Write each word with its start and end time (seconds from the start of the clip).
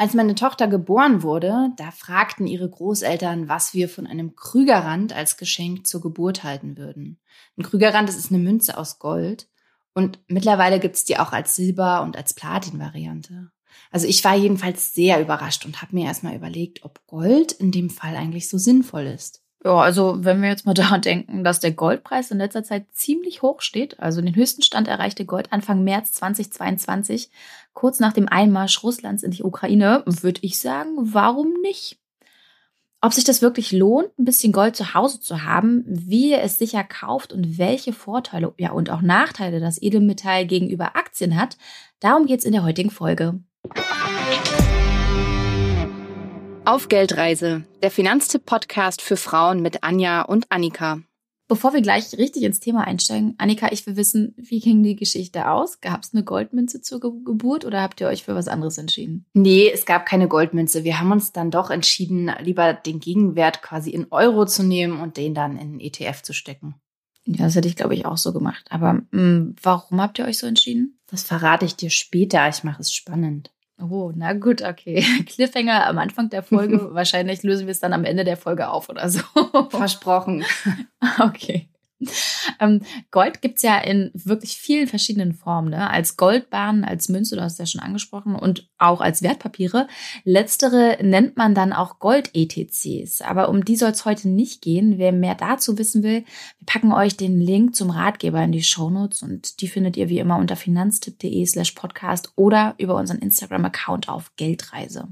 Als 0.00 0.14
meine 0.14 0.34
Tochter 0.34 0.66
geboren 0.66 1.22
wurde, 1.22 1.72
da 1.76 1.90
fragten 1.90 2.46
ihre 2.46 2.70
Großeltern, 2.70 3.50
was 3.50 3.74
wir 3.74 3.86
von 3.86 4.06
einem 4.06 4.34
Krügerrand 4.34 5.12
als 5.12 5.36
Geschenk 5.36 5.86
zur 5.86 6.00
Geburt 6.00 6.42
halten 6.42 6.78
würden. 6.78 7.18
Ein 7.58 7.64
Krügerrand, 7.64 8.08
das 8.08 8.16
ist 8.16 8.32
eine 8.32 8.42
Münze 8.42 8.78
aus 8.78 8.98
Gold. 8.98 9.46
Und 9.92 10.18
mittlerweile 10.26 10.80
gibt's 10.80 11.04
die 11.04 11.18
auch 11.18 11.32
als 11.32 11.54
Silber- 11.54 12.00
und 12.00 12.16
als 12.16 12.32
Platin-Variante. 12.32 13.50
Also 13.90 14.06
ich 14.06 14.24
war 14.24 14.34
jedenfalls 14.34 14.94
sehr 14.94 15.20
überrascht 15.20 15.66
und 15.66 15.82
habe 15.82 15.94
mir 15.94 16.06
erstmal 16.06 16.34
überlegt, 16.34 16.82
ob 16.82 17.06
Gold 17.06 17.52
in 17.52 17.70
dem 17.70 17.90
Fall 17.90 18.16
eigentlich 18.16 18.48
so 18.48 18.56
sinnvoll 18.56 19.04
ist. 19.04 19.42
Ja, 19.62 19.76
also 19.76 20.24
wenn 20.24 20.40
wir 20.40 20.48
jetzt 20.48 20.66
mal 20.66 20.74
daran 20.74 21.02
denken, 21.02 21.44
dass 21.44 21.60
der 21.60 21.72
Goldpreis 21.72 22.30
in 22.30 22.38
letzter 22.38 22.64
Zeit 22.64 22.86
ziemlich 22.92 23.42
hoch 23.42 23.60
steht, 23.60 24.00
also 24.00 24.20
den 24.20 24.34
höchsten 24.34 24.62
Stand 24.62 24.88
erreichte 24.88 25.24
Gold 25.24 25.52
Anfang 25.52 25.84
März 25.84 26.12
2022, 26.12 27.30
kurz 27.72 28.00
nach 28.00 28.12
dem 28.12 28.28
Einmarsch 28.28 28.82
Russlands 28.82 29.22
in 29.22 29.30
die 29.30 29.42
Ukraine, 29.42 30.02
würde 30.06 30.40
ich 30.42 30.58
sagen, 30.58 30.90
warum 30.98 31.52
nicht? 31.62 31.98
Ob 33.02 33.14
sich 33.14 33.24
das 33.24 33.40
wirklich 33.40 33.72
lohnt, 33.72 34.10
ein 34.18 34.26
bisschen 34.26 34.52
Gold 34.52 34.76
zu 34.76 34.92
Hause 34.92 35.20
zu 35.20 35.44
haben, 35.44 35.84
wie 35.86 36.32
ihr 36.32 36.42
es 36.42 36.58
sicher 36.58 36.84
kauft 36.84 37.32
und 37.32 37.56
welche 37.56 37.94
Vorteile 37.94 38.52
ja, 38.58 38.72
und 38.72 38.90
auch 38.90 39.00
Nachteile 39.00 39.58
das 39.58 39.80
Edelmetall 39.80 40.44
gegenüber 40.44 40.96
Aktien 40.96 41.40
hat, 41.40 41.56
darum 42.00 42.26
geht's 42.26 42.44
in 42.44 42.52
der 42.52 42.62
heutigen 42.62 42.90
Folge. 42.90 43.40
Auf 46.70 46.86
Geldreise, 46.86 47.64
der 47.82 47.90
Finanztipp-Podcast 47.90 49.02
für 49.02 49.16
Frauen 49.16 49.60
mit 49.60 49.82
Anja 49.82 50.22
und 50.22 50.46
Annika. 50.50 51.00
Bevor 51.48 51.72
wir 51.72 51.82
gleich 51.82 52.16
richtig 52.16 52.44
ins 52.44 52.60
Thema 52.60 52.86
einsteigen, 52.86 53.34
Annika, 53.38 53.72
ich 53.72 53.84
will 53.88 53.96
wissen, 53.96 54.36
wie 54.36 54.60
ging 54.60 54.80
die 54.84 54.94
Geschichte 54.94 55.50
aus? 55.50 55.80
Gab 55.80 56.04
es 56.04 56.14
eine 56.14 56.22
Goldmünze 56.22 56.80
zur 56.80 57.00
Ge 57.00 57.10
Geburt 57.24 57.64
oder 57.64 57.82
habt 57.82 58.00
ihr 58.00 58.06
euch 58.06 58.22
für 58.22 58.36
was 58.36 58.46
anderes 58.46 58.78
entschieden? 58.78 59.26
Nee, 59.34 59.68
es 59.68 59.84
gab 59.84 60.06
keine 60.06 60.28
Goldmünze. 60.28 60.84
Wir 60.84 61.00
haben 61.00 61.10
uns 61.10 61.32
dann 61.32 61.50
doch 61.50 61.70
entschieden, 61.70 62.30
lieber 62.38 62.72
den 62.72 63.00
Gegenwert 63.00 63.62
quasi 63.62 63.90
in 63.90 64.06
Euro 64.12 64.46
zu 64.46 64.62
nehmen 64.62 65.00
und 65.00 65.16
den 65.16 65.34
dann 65.34 65.56
in 65.56 65.80
ETF 65.80 66.22
zu 66.22 66.32
stecken. 66.32 66.76
Ja, 67.24 67.46
das 67.46 67.56
hätte 67.56 67.66
ich, 67.66 67.74
glaube 67.74 67.96
ich, 67.96 68.06
auch 68.06 68.16
so 68.16 68.32
gemacht. 68.32 68.66
Aber 68.70 68.92
mh, 68.92 69.06
hm, 69.10 69.56
warum 69.60 70.00
habt 70.00 70.20
ihr 70.20 70.24
euch 70.24 70.38
so 70.38 70.46
entschieden? 70.46 71.00
Das 71.08 71.24
verrate 71.24 71.64
ich 71.64 71.74
dir 71.74 71.90
später. 71.90 72.48
Ich 72.48 72.62
mache 72.62 72.80
es 72.80 72.92
spannend. 72.92 73.50
Oh, 73.80 74.12
na 74.14 74.32
gut, 74.32 74.62
okay. 74.62 75.02
Cliffhanger 75.26 75.86
am 75.86 75.98
Anfang 75.98 76.28
der 76.30 76.42
Folge. 76.42 76.88
Wahrscheinlich 76.94 77.42
lösen 77.42 77.66
wir 77.66 77.72
es 77.72 77.80
dann 77.80 77.92
am 77.92 78.04
Ende 78.04 78.24
der 78.24 78.36
Folge 78.36 78.68
auf 78.68 78.88
oder 78.88 79.08
so. 79.08 79.22
Versprochen. 79.70 80.44
Okay. 81.18 81.68
Ähm, 82.58 82.82
Gold 83.10 83.42
gibt's 83.42 83.62
ja 83.62 83.78
in 83.78 84.10
wirklich 84.14 84.56
vielen 84.56 84.86
verschiedenen 84.86 85.34
Formen. 85.34 85.70
Ne? 85.70 85.90
Als 85.90 86.16
Goldbahn, 86.16 86.84
als 86.84 87.08
Münze, 87.08 87.36
du 87.36 87.42
hast 87.42 87.58
ja 87.58 87.66
schon 87.66 87.80
angesprochen, 87.80 88.34
und 88.34 88.68
auch 88.78 89.00
als 89.00 89.22
Wertpapiere. 89.22 89.86
Letztere 90.24 90.98
nennt 91.02 91.36
man 91.36 91.54
dann 91.54 91.72
auch 91.72 91.98
Gold-ETCs. 91.98 93.22
Aber 93.22 93.48
um 93.48 93.64
die 93.64 93.76
soll 93.76 93.90
es 93.90 94.04
heute 94.04 94.28
nicht 94.28 94.62
gehen. 94.62 94.98
Wer 94.98 95.12
mehr 95.12 95.34
dazu 95.34 95.78
wissen 95.78 96.02
will, 96.02 96.24
wir 96.58 96.66
packen 96.66 96.92
euch 96.92 97.16
den 97.16 97.40
Link 97.40 97.74
zum 97.74 97.90
Ratgeber 97.90 98.42
in 98.42 98.52
die 98.52 98.62
Shownotes 98.62 99.22
und 99.22 99.60
die 99.60 99.68
findet 99.68 99.96
ihr 99.96 100.08
wie 100.08 100.18
immer 100.18 100.36
unter 100.36 100.56
finanztipp.de 100.56 101.46
slash 101.46 101.72
podcast 101.72 102.32
oder 102.36 102.74
über 102.78 102.96
unseren 102.96 103.18
Instagram-Account 103.18 104.08
auf 104.08 104.32
Geldreise. 104.36 105.08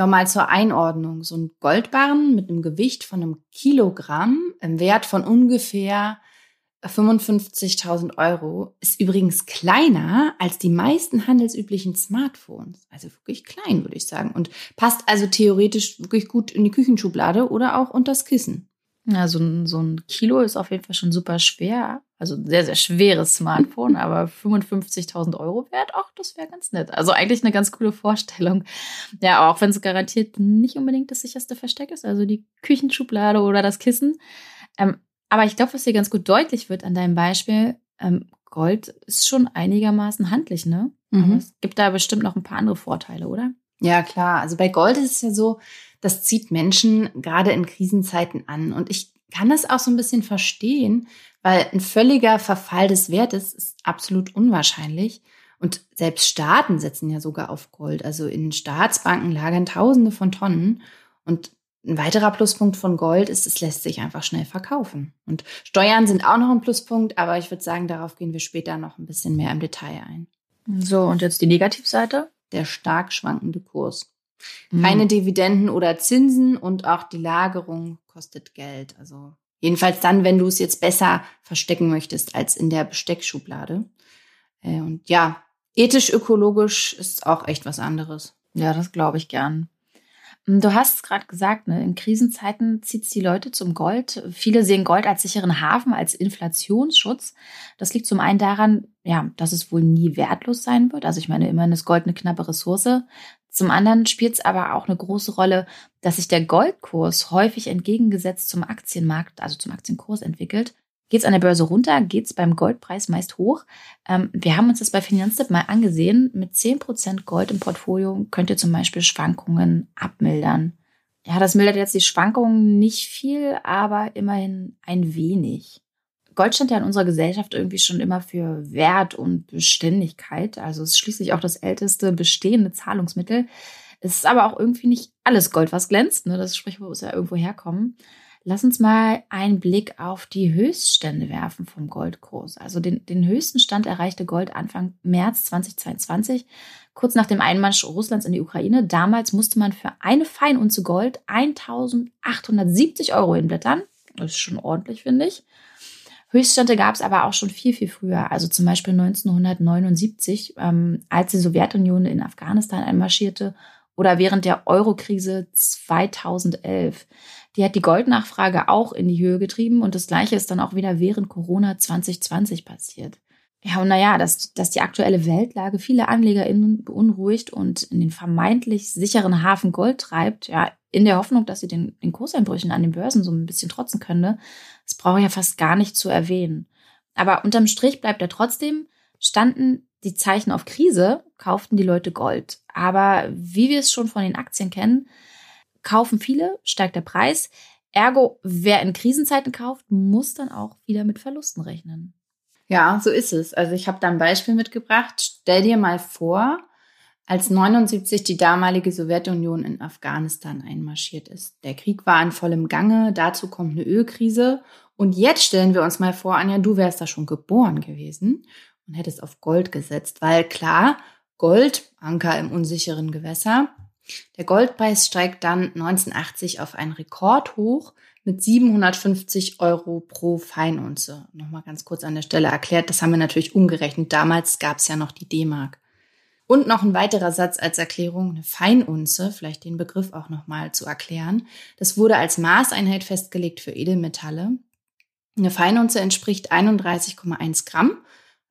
Ja, 0.00 0.06
mal 0.06 0.26
zur 0.26 0.48
Einordnung. 0.48 1.24
So 1.24 1.36
ein 1.36 1.50
Goldbarren 1.60 2.34
mit 2.34 2.48
einem 2.48 2.62
Gewicht 2.62 3.04
von 3.04 3.22
einem 3.22 3.44
Kilogramm, 3.52 4.54
im 4.62 4.80
Wert 4.80 5.04
von 5.04 5.24
ungefähr 5.24 6.18
55.000 6.82 8.16
Euro, 8.16 8.78
ist 8.80 8.98
übrigens 8.98 9.44
kleiner 9.44 10.34
als 10.38 10.56
die 10.56 10.70
meisten 10.70 11.26
handelsüblichen 11.26 11.96
Smartphones. 11.96 12.86
Also 12.88 13.10
wirklich 13.10 13.44
klein, 13.44 13.82
würde 13.82 13.94
ich 13.94 14.06
sagen. 14.06 14.30
Und 14.30 14.48
passt 14.76 15.02
also 15.06 15.26
theoretisch 15.26 16.00
wirklich 16.00 16.28
gut 16.28 16.50
in 16.50 16.64
die 16.64 16.70
Küchenschublade 16.70 17.50
oder 17.50 17.78
auch 17.78 17.90
unters 17.90 18.24
Kissen. 18.24 18.70
Ja, 19.04 19.28
so 19.28 19.38
ein, 19.38 19.66
so 19.66 19.82
ein 19.82 20.06
Kilo 20.08 20.40
ist 20.40 20.56
auf 20.56 20.70
jeden 20.70 20.84
Fall 20.84 20.94
schon 20.94 21.12
super 21.12 21.38
schwer. 21.38 22.02
Also 22.20 22.34
ein 22.34 22.46
sehr, 22.46 22.66
sehr 22.66 22.74
schweres 22.74 23.34
Smartphone, 23.36 23.96
aber 23.96 24.26
55.000 24.26 25.40
Euro 25.40 25.66
wert, 25.70 25.92
ach, 25.94 26.12
das 26.16 26.36
wäre 26.36 26.48
ganz 26.48 26.70
nett. 26.70 26.92
Also 26.92 27.12
eigentlich 27.12 27.42
eine 27.42 27.50
ganz 27.50 27.72
coole 27.72 27.92
Vorstellung. 27.92 28.64
Ja, 29.22 29.50
auch 29.50 29.60
wenn 29.62 29.70
es 29.70 29.80
garantiert 29.80 30.38
nicht 30.38 30.76
unbedingt 30.76 31.10
das 31.10 31.22
sicherste 31.22 31.56
Versteck 31.56 31.90
ist, 31.90 32.04
also 32.04 32.26
die 32.26 32.44
Küchenschublade 32.60 33.40
oder 33.40 33.62
das 33.62 33.78
Kissen. 33.78 34.18
Ähm, 34.76 34.98
aber 35.30 35.44
ich 35.44 35.56
glaube, 35.56 35.72
was 35.72 35.84
hier 35.84 35.94
ganz 35.94 36.10
gut 36.10 36.28
deutlich 36.28 36.68
wird 36.68 36.84
an 36.84 36.94
deinem 36.94 37.14
Beispiel, 37.14 37.76
ähm, 37.98 38.26
Gold 38.44 38.88
ist 39.06 39.26
schon 39.26 39.48
einigermaßen 39.48 40.30
handlich, 40.30 40.66
ne? 40.66 40.90
Mhm. 41.10 41.38
es 41.38 41.54
gibt 41.60 41.78
da 41.78 41.90
bestimmt 41.90 42.22
noch 42.22 42.36
ein 42.36 42.42
paar 42.42 42.58
andere 42.58 42.76
Vorteile, 42.76 43.28
oder? 43.28 43.52
Ja, 43.80 44.02
klar. 44.02 44.42
Also 44.42 44.56
bei 44.56 44.68
Gold 44.68 44.98
ist 44.98 45.12
es 45.12 45.22
ja 45.22 45.30
so, 45.30 45.58
das 46.00 46.22
zieht 46.22 46.50
Menschen 46.50 47.10
gerade 47.14 47.52
in 47.52 47.64
Krisenzeiten 47.66 48.44
an. 48.46 48.72
Und 48.72 48.90
ich 48.90 49.12
kann 49.30 49.48
das 49.48 49.68
auch 49.68 49.78
so 49.78 49.90
ein 49.90 49.96
bisschen 49.96 50.22
verstehen, 50.22 51.08
weil 51.42 51.66
ein 51.72 51.80
völliger 51.80 52.38
Verfall 52.38 52.88
des 52.88 53.10
Wertes 53.10 53.52
ist 53.52 53.78
absolut 53.84 54.34
unwahrscheinlich. 54.34 55.22
Und 55.58 55.82
selbst 55.94 56.26
Staaten 56.26 56.78
setzen 56.78 57.10
ja 57.10 57.20
sogar 57.20 57.50
auf 57.50 57.70
Gold. 57.70 58.04
Also 58.04 58.26
in 58.26 58.50
Staatsbanken 58.50 59.30
lagern 59.30 59.66
Tausende 59.66 60.10
von 60.10 60.32
Tonnen. 60.32 60.82
Und 61.24 61.52
ein 61.86 61.98
weiterer 61.98 62.30
Pluspunkt 62.30 62.76
von 62.76 62.96
Gold 62.96 63.28
ist, 63.28 63.46
es 63.46 63.60
lässt 63.60 63.82
sich 63.82 64.00
einfach 64.00 64.22
schnell 64.22 64.44
verkaufen. 64.44 65.14
Und 65.26 65.44
Steuern 65.64 66.06
sind 66.06 66.26
auch 66.26 66.36
noch 66.36 66.50
ein 66.50 66.60
Pluspunkt, 66.60 67.18
aber 67.18 67.38
ich 67.38 67.50
würde 67.50 67.62
sagen, 67.62 67.88
darauf 67.88 68.16
gehen 68.16 68.32
wir 68.32 68.40
später 68.40 68.76
noch 68.76 68.98
ein 68.98 69.06
bisschen 69.06 69.36
mehr 69.36 69.50
im 69.50 69.60
Detail 69.60 70.02
ein. 70.06 70.26
So, 70.78 71.02
und 71.04 71.22
jetzt 71.22 71.40
die 71.40 71.46
Negativseite? 71.46 72.30
Der 72.52 72.64
stark 72.64 73.12
schwankende 73.12 73.60
Kurs. 73.60 74.12
Mhm. 74.70 74.82
Keine 74.82 75.06
Dividenden 75.06 75.68
oder 75.68 75.98
Zinsen 75.98 76.56
und 76.56 76.84
auch 76.84 77.04
die 77.04 77.18
Lagerung 77.18 77.98
kostet 78.06 78.54
Geld. 78.54 78.94
Also 78.98 79.34
jedenfalls 79.60 80.00
dann, 80.00 80.24
wenn 80.24 80.38
du 80.38 80.46
es 80.46 80.58
jetzt 80.58 80.80
besser 80.80 81.22
verstecken 81.42 81.88
möchtest 81.90 82.34
als 82.34 82.56
in 82.56 82.70
der 82.70 82.84
Besteckschublade. 82.84 83.84
Äh, 84.62 84.80
und 84.80 85.08
ja, 85.08 85.42
ethisch-ökologisch 85.74 86.92
ist 86.94 87.26
auch 87.26 87.46
echt 87.48 87.64
was 87.66 87.78
anderes. 87.78 88.34
Ja, 88.54 88.74
das 88.74 88.92
glaube 88.92 89.18
ich 89.18 89.28
gern. 89.28 89.68
Hm, 90.46 90.60
du 90.60 90.74
hast 90.74 90.96
es 90.96 91.02
gerade 91.02 91.26
gesagt, 91.26 91.68
ne? 91.68 91.82
in 91.82 91.94
Krisenzeiten 91.94 92.82
zieht 92.82 93.04
es 93.04 93.10
die 93.10 93.20
Leute 93.20 93.50
zum 93.50 93.74
Gold. 93.74 94.22
Viele 94.32 94.64
sehen 94.64 94.84
Gold 94.84 95.06
als 95.06 95.22
sicheren 95.22 95.60
Hafen, 95.60 95.92
als 95.92 96.14
Inflationsschutz. 96.14 97.34
Das 97.78 97.92
liegt 97.94 98.06
zum 98.06 98.20
einen 98.20 98.38
daran, 98.38 98.88
ja, 99.04 99.30
dass 99.36 99.52
es 99.52 99.70
wohl 99.70 99.82
nie 99.82 100.16
wertlos 100.16 100.62
sein 100.62 100.92
wird. 100.92 101.04
Also 101.04 101.20
ich 101.20 101.28
meine, 101.28 101.48
immerhin 101.48 101.72
ist 101.72 101.84
Gold 101.84 102.04
eine 102.04 102.14
knappe 102.14 102.48
Ressource. 102.48 103.02
Zum 103.60 103.70
anderen 103.70 104.06
spielt 104.06 104.32
es 104.32 104.40
aber 104.40 104.74
auch 104.74 104.88
eine 104.88 104.96
große 104.96 105.34
Rolle, 105.34 105.66
dass 106.00 106.16
sich 106.16 106.28
der 106.28 106.42
Goldkurs 106.42 107.30
häufig 107.30 107.66
entgegengesetzt 107.66 108.48
zum 108.48 108.62
Aktienmarkt, 108.64 109.42
also 109.42 109.58
zum 109.58 109.70
Aktienkurs 109.70 110.22
entwickelt. 110.22 110.72
Geht 111.10 111.20
es 111.20 111.24
an 111.26 111.32
der 111.32 111.40
Börse 111.40 111.64
runter, 111.64 112.00
geht 112.00 112.24
es 112.24 112.32
beim 112.32 112.56
Goldpreis 112.56 113.10
meist 113.10 113.36
hoch. 113.36 113.66
Ähm, 114.08 114.30
wir 114.32 114.56
haben 114.56 114.70
uns 114.70 114.78
das 114.78 114.88
bei 114.88 115.02
Finanztipp 115.02 115.50
mal 115.50 115.66
angesehen. 115.66 116.30
Mit 116.32 116.54
10% 116.54 117.26
Gold 117.26 117.50
im 117.50 117.60
Portfolio 117.60 118.26
könnt 118.30 118.48
ihr 118.48 118.56
zum 118.56 118.72
Beispiel 118.72 119.02
Schwankungen 119.02 119.88
abmildern. 119.94 120.78
Ja, 121.26 121.38
das 121.38 121.54
mildert 121.54 121.76
jetzt 121.76 121.94
die 121.94 122.00
Schwankungen 122.00 122.78
nicht 122.78 123.08
viel, 123.08 123.58
aber 123.62 124.16
immerhin 124.16 124.78
ein 124.86 125.14
wenig. 125.14 125.82
Gold 126.40 126.54
stand 126.54 126.70
ja 126.70 126.78
in 126.78 126.84
unserer 126.84 127.04
Gesellschaft 127.04 127.52
irgendwie 127.52 127.78
schon 127.78 128.00
immer 128.00 128.22
für 128.22 128.72
Wert 128.72 129.14
und 129.14 129.48
Beständigkeit. 129.48 130.56
Also 130.56 130.82
es 130.82 130.92
ist 130.92 130.98
schließlich 130.98 131.34
auch 131.34 131.40
das 131.40 131.56
älteste 131.56 132.12
bestehende 132.12 132.72
Zahlungsmittel. 132.72 133.44
Es 134.00 134.14
ist 134.14 134.24
aber 134.24 134.46
auch 134.46 134.58
irgendwie 134.58 134.86
nicht 134.86 135.12
alles 135.22 135.50
Gold, 135.50 135.70
was 135.70 135.90
glänzt. 135.90 136.24
Ne? 136.24 136.38
Das 136.38 136.56
Sprichwort 136.56 136.88
muss 136.88 137.02
ja 137.02 137.12
irgendwo 137.12 137.36
herkommen. 137.36 137.98
Lass 138.42 138.64
uns 138.64 138.78
mal 138.78 139.22
einen 139.28 139.60
Blick 139.60 140.00
auf 140.00 140.24
die 140.24 140.54
Höchststände 140.54 141.28
werfen 141.28 141.66
vom 141.66 141.88
Goldkurs. 141.88 142.56
Also 142.56 142.80
den, 142.80 143.04
den 143.04 143.26
höchsten 143.26 143.58
Stand 143.58 143.84
erreichte 143.84 144.24
Gold 144.24 144.56
Anfang 144.56 144.94
März 145.02 145.44
2022, 145.44 146.46
kurz 146.94 147.14
nach 147.14 147.26
dem 147.26 147.42
Einmarsch 147.42 147.84
Russlands 147.84 148.24
in 148.24 148.32
die 148.32 148.40
Ukraine. 148.40 148.84
Damals 148.84 149.34
musste 149.34 149.58
man 149.58 149.74
für 149.74 149.92
eine 150.00 150.24
Feinunze 150.24 150.82
Gold 150.82 151.20
1870 151.26 153.12
Euro 153.12 153.34
hinblättern. 153.34 153.82
Das 154.16 154.30
ist 154.30 154.38
schon 154.38 154.58
ordentlich, 154.58 155.02
finde 155.02 155.26
ich. 155.26 155.44
Höchststände 156.30 156.76
gab 156.76 156.94
es 156.94 157.02
aber 157.02 157.24
auch 157.24 157.32
schon 157.32 157.50
viel, 157.50 157.74
viel 157.74 157.88
früher. 157.88 158.30
Also 158.30 158.46
zum 158.46 158.64
Beispiel 158.64 158.92
1979, 158.92 160.54
ähm, 160.58 161.02
als 161.08 161.32
die 161.32 161.38
Sowjetunion 161.38 162.06
in 162.06 162.22
Afghanistan 162.22 162.84
einmarschierte 162.84 163.54
oder 163.96 164.18
während 164.18 164.44
der 164.44 164.66
Eurokrise 164.66 165.48
2011. 165.52 167.06
Die 167.56 167.64
hat 167.64 167.74
die 167.74 167.82
Goldnachfrage 167.82 168.68
auch 168.68 168.92
in 168.92 169.08
die 169.08 169.20
Höhe 169.20 169.40
getrieben 169.40 169.82
und 169.82 169.96
das 169.96 170.06
Gleiche 170.06 170.36
ist 170.36 170.50
dann 170.50 170.60
auch 170.60 170.74
wieder 170.74 171.00
während 171.00 171.28
Corona 171.28 171.76
2020 171.76 172.64
passiert. 172.64 173.18
Ja, 173.62 173.82
und 173.82 173.88
naja, 173.88 174.16
dass, 174.16 174.54
dass 174.54 174.70
die 174.70 174.80
aktuelle 174.80 175.26
Weltlage 175.26 175.78
viele 175.78 176.08
AnlegerInnen 176.08 176.82
beunruhigt 176.84 177.52
und 177.52 177.82
in 177.82 178.00
den 178.00 178.10
vermeintlich 178.10 178.94
sicheren 178.94 179.42
Hafen 179.42 179.72
Gold 179.72 179.98
treibt, 179.98 180.48
ja, 180.48 180.72
in 180.90 181.04
der 181.04 181.16
Hoffnung, 181.16 181.46
dass 181.46 181.60
sie 181.60 181.68
den, 181.68 181.96
den 182.02 182.12
Kurseinbrüchen 182.12 182.70
an 182.70 182.82
den 182.82 182.92
Börsen 182.92 183.22
so 183.22 183.30
ein 183.30 183.46
bisschen 183.46 183.68
trotzen 183.68 184.00
könnte, 184.00 184.38
das 184.84 184.96
brauche 184.96 185.18
ich 185.18 185.22
ja 185.22 185.28
fast 185.28 185.56
gar 185.56 185.76
nicht 185.76 185.96
zu 185.96 186.08
erwähnen. 186.08 186.66
Aber 187.14 187.44
unterm 187.44 187.66
Strich 187.66 188.00
bleibt 188.00 188.22
er 188.22 188.28
trotzdem, 188.28 188.88
standen 189.18 189.88
die 190.02 190.14
Zeichen 190.14 190.50
auf 190.52 190.64
Krise 190.64 191.24
kauften 191.36 191.76
die 191.76 191.82
Leute 191.82 192.12
Gold. 192.12 192.58
Aber 192.72 193.28
wie 193.32 193.68
wir 193.68 193.80
es 193.80 193.92
schon 193.92 194.08
von 194.08 194.22
den 194.22 194.36
Aktien 194.36 194.70
kennen, 194.70 195.08
kaufen 195.82 196.18
viele, 196.18 196.58
steigt 196.62 196.96
der 196.96 197.00
Preis. 197.00 197.50
Ergo, 197.92 198.38
wer 198.42 198.82
in 198.82 198.92
Krisenzeiten 198.92 199.52
kauft, 199.52 199.90
muss 199.90 200.34
dann 200.34 200.50
auch 200.50 200.76
wieder 200.86 201.04
mit 201.04 201.18
Verlusten 201.18 201.62
rechnen. 201.62 202.14
Ja, 202.68 203.00
so 203.02 203.10
ist 203.10 203.32
es. 203.32 203.52
Also 203.52 203.72
ich 203.72 203.88
habe 203.88 203.98
da 204.00 204.08
ein 204.08 204.18
Beispiel 204.18 204.54
mitgebracht. 204.54 205.14
Stell 205.18 205.62
dir 205.62 205.76
mal 205.76 205.98
vor, 205.98 206.60
als 207.30 207.48
79 207.48 208.24
die 208.24 208.36
damalige 208.36 208.90
Sowjetunion 208.90 209.62
in 209.62 209.80
Afghanistan 209.80 210.64
einmarschiert 210.66 211.28
ist. 211.28 211.62
Der 211.62 211.74
Krieg 211.74 212.04
war 212.04 212.20
in 212.20 212.32
vollem 212.32 212.66
Gange, 212.66 213.12
dazu 213.12 213.48
kommt 213.48 213.70
eine 213.70 213.84
Ölkrise. 213.84 214.64
Und 214.96 215.16
jetzt 215.16 215.44
stellen 215.44 215.72
wir 215.72 215.84
uns 215.84 216.00
mal 216.00 216.12
vor, 216.12 216.34
Anja, 216.36 216.58
du 216.58 216.76
wärst 216.76 217.00
da 217.00 217.06
schon 217.06 217.26
geboren 217.26 217.80
gewesen 217.80 218.46
und 218.88 218.94
hättest 218.94 219.22
auf 219.22 219.40
Gold 219.40 219.70
gesetzt, 219.70 220.20
weil 220.20 220.42
klar, 220.42 220.96
Gold, 221.38 221.92
Anker 222.00 222.36
im 222.36 222.50
unsicheren 222.50 223.12
Gewässer, 223.12 223.68
der 224.36 224.44
Goldpreis 224.44 225.06
steigt 225.06 225.44
dann 225.44 225.66
1980 225.66 226.58
auf 226.58 226.74
einen 226.74 226.90
Rekordhoch 226.90 227.94
mit 228.24 228.42
750 228.42 229.60
Euro 229.60 230.00
pro 230.00 230.38
Feinunze. 230.38 231.28
Nochmal 231.32 231.62
ganz 231.62 231.84
kurz 231.84 232.02
an 232.02 232.16
der 232.16 232.22
Stelle 232.22 232.48
erklärt, 232.48 232.90
das 232.90 233.02
haben 233.02 233.12
wir 233.12 233.18
natürlich 233.18 233.54
umgerechnet. 233.54 234.12
Damals 234.12 234.58
gab 234.58 234.78
es 234.78 234.88
ja 234.88 234.96
noch 234.96 235.12
die 235.12 235.28
D-Mark. 235.28 235.78
Und 236.50 236.66
noch 236.66 236.82
ein 236.82 236.94
weiterer 236.94 237.30
Satz 237.30 237.58
als 237.60 237.78
Erklärung, 237.78 238.30
eine 238.30 238.42
Feinunze, 238.42 239.30
vielleicht 239.30 239.64
den 239.64 239.76
Begriff 239.76 240.12
auch 240.12 240.28
nochmal 240.30 240.72
zu 240.72 240.84
erklären. 240.84 241.46
Das 241.76 241.96
wurde 241.96 242.16
als 242.16 242.38
Maßeinheit 242.38 243.04
festgelegt 243.04 243.60
für 243.60 243.70
Edelmetalle. 243.70 244.50
Eine 245.38 245.50
Feinunze 245.50 246.00
entspricht 246.00 246.52
31,1 246.52 247.66
Gramm 247.66 247.98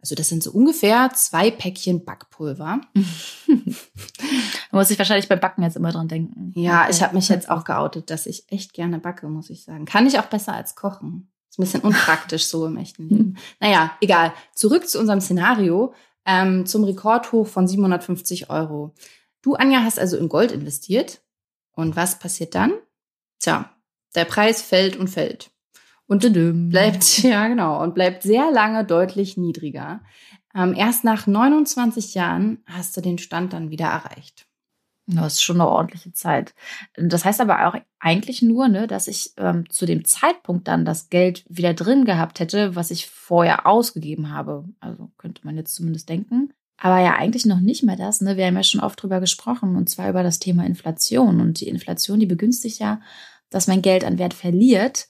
also 0.02 0.16
das 0.16 0.30
sind 0.30 0.44
so 0.44 0.52
ungefähr 0.52 1.12
zwei 1.14 1.52
Päckchen 1.52 2.06
Backpulver. 2.06 2.80
da 3.48 4.72
muss 4.72 4.90
ich 4.92 4.98
wahrscheinlich 4.98 5.28
beim 5.28 5.42
Backen 5.42 5.64
jetzt 5.64 5.76
immer 5.76 5.92
dran 5.92 6.08
denken. 6.08 6.54
Ja, 6.56 6.84
okay. 6.84 6.92
ich 6.92 7.04
habe 7.04 7.16
mich 7.16 7.28
jetzt 7.28 7.50
auch 7.50 7.66
geoutet, 7.66 8.10
dass 8.10 8.26
ich 8.26 8.50
echt 8.50 8.74
gerne 8.74 9.00
backe, 9.00 9.28
muss 9.28 9.50
ich 9.50 9.64
sagen. 9.64 9.86
Kann 9.86 10.08
ich 10.08 10.18
auch 10.18 10.28
besser 10.28 10.54
als 10.54 10.76
kochen. 10.76 11.30
Ist 11.50 11.60
ein 11.60 11.64
bisschen 11.64 11.82
unpraktisch 11.82 12.46
so 12.46 12.66
im 12.66 12.78
echten 12.78 13.10
Leben. 13.10 13.38
Naja, 13.60 13.92
egal. 14.00 14.34
Zurück 14.54 14.88
zu 14.88 15.00
unserem 15.00 15.20
Szenario, 15.20 15.94
ähm, 16.30 16.68
zum 16.68 16.84
Rekordhoch 16.84 17.48
von 17.48 17.68
750 17.68 18.52
Euro. 18.52 18.94
Du, 19.42 19.56
Anja, 19.56 19.84
hast 19.84 20.00
also 20.00 20.16
in 20.16 20.30
Gold 20.30 20.52
investiert. 20.52 21.22
Und 21.72 21.96
was 21.96 22.20
passiert 22.20 22.54
dann? 22.54 22.74
Tja, 23.40 23.72
der 24.14 24.26
Preis 24.26 24.62
fällt 24.62 24.96
und 24.96 25.08
fällt. 25.08 25.50
Und 26.06 26.24
bleibt, 26.70 27.18
ja 27.24 27.48
genau, 27.48 27.82
und 27.82 27.96
bleibt 27.96 28.24
sehr 28.24 28.52
lange 28.52 28.86
deutlich 28.86 29.38
niedriger. 29.38 30.02
Ähm, 30.54 30.76
erst 30.76 31.04
nach 31.04 31.26
29 31.26 32.14
Jahren 32.14 32.64
hast 32.66 32.96
du 32.96 33.02
den 33.02 33.18
Stand 33.18 33.54
dann 33.54 33.72
wieder 33.72 33.88
erreicht. 33.88 34.46
Das 35.16 35.34
ist 35.34 35.44
schon 35.44 35.60
eine 35.60 35.70
ordentliche 35.70 36.12
Zeit. 36.14 36.54
Das 36.96 37.26
heißt 37.26 37.42
aber 37.42 37.68
auch 37.68 37.76
eigentlich 38.00 38.42
nur, 38.42 38.68
ne, 38.68 38.88
dass 38.88 39.08
ich 39.08 39.34
ähm, 39.38 39.70
zu 39.70 39.86
dem 39.86 40.06
Zeitpunkt 40.06 40.68
dann 40.68 40.86
das 40.86 41.10
Geld 41.10 41.44
wieder 41.50 41.74
drin 41.74 42.06
gehabt 42.06 42.40
hätte, 42.40 42.76
was 42.76 42.92
ich 42.92 43.08
vorher 43.08 43.66
ausgegeben 43.66 44.32
habe. 44.32 44.66
Also 44.80 45.12
könnte 45.18 45.42
man 45.46 45.58
jetzt 45.58 45.76
zumindest 45.76 46.10
denken. 46.10 46.54
Aber 46.78 47.00
ja, 47.00 47.16
eigentlich 47.16 47.46
noch 47.46 47.60
nicht 47.60 47.84
mal 47.84 47.98
das. 47.98 48.22
Ne? 48.22 48.38
Wir 48.38 48.46
haben 48.46 48.56
ja 48.56 48.64
schon 48.64 48.82
oft 48.82 49.02
drüber 49.02 49.20
gesprochen, 49.20 49.76
und 49.76 49.90
zwar 49.90 50.10
über 50.10 50.24
das 50.24 50.40
Thema 50.40 50.66
Inflation. 50.66 51.42
Und 51.42 51.60
die 51.60 51.68
Inflation, 51.68 52.20
die 52.20 52.26
begünstigt 52.26 52.80
ja, 52.80 53.02
dass 53.50 53.68
mein 53.68 53.82
Geld 53.82 54.04
an 54.04 54.20
Wert 54.20 54.34
verliert 54.34 55.10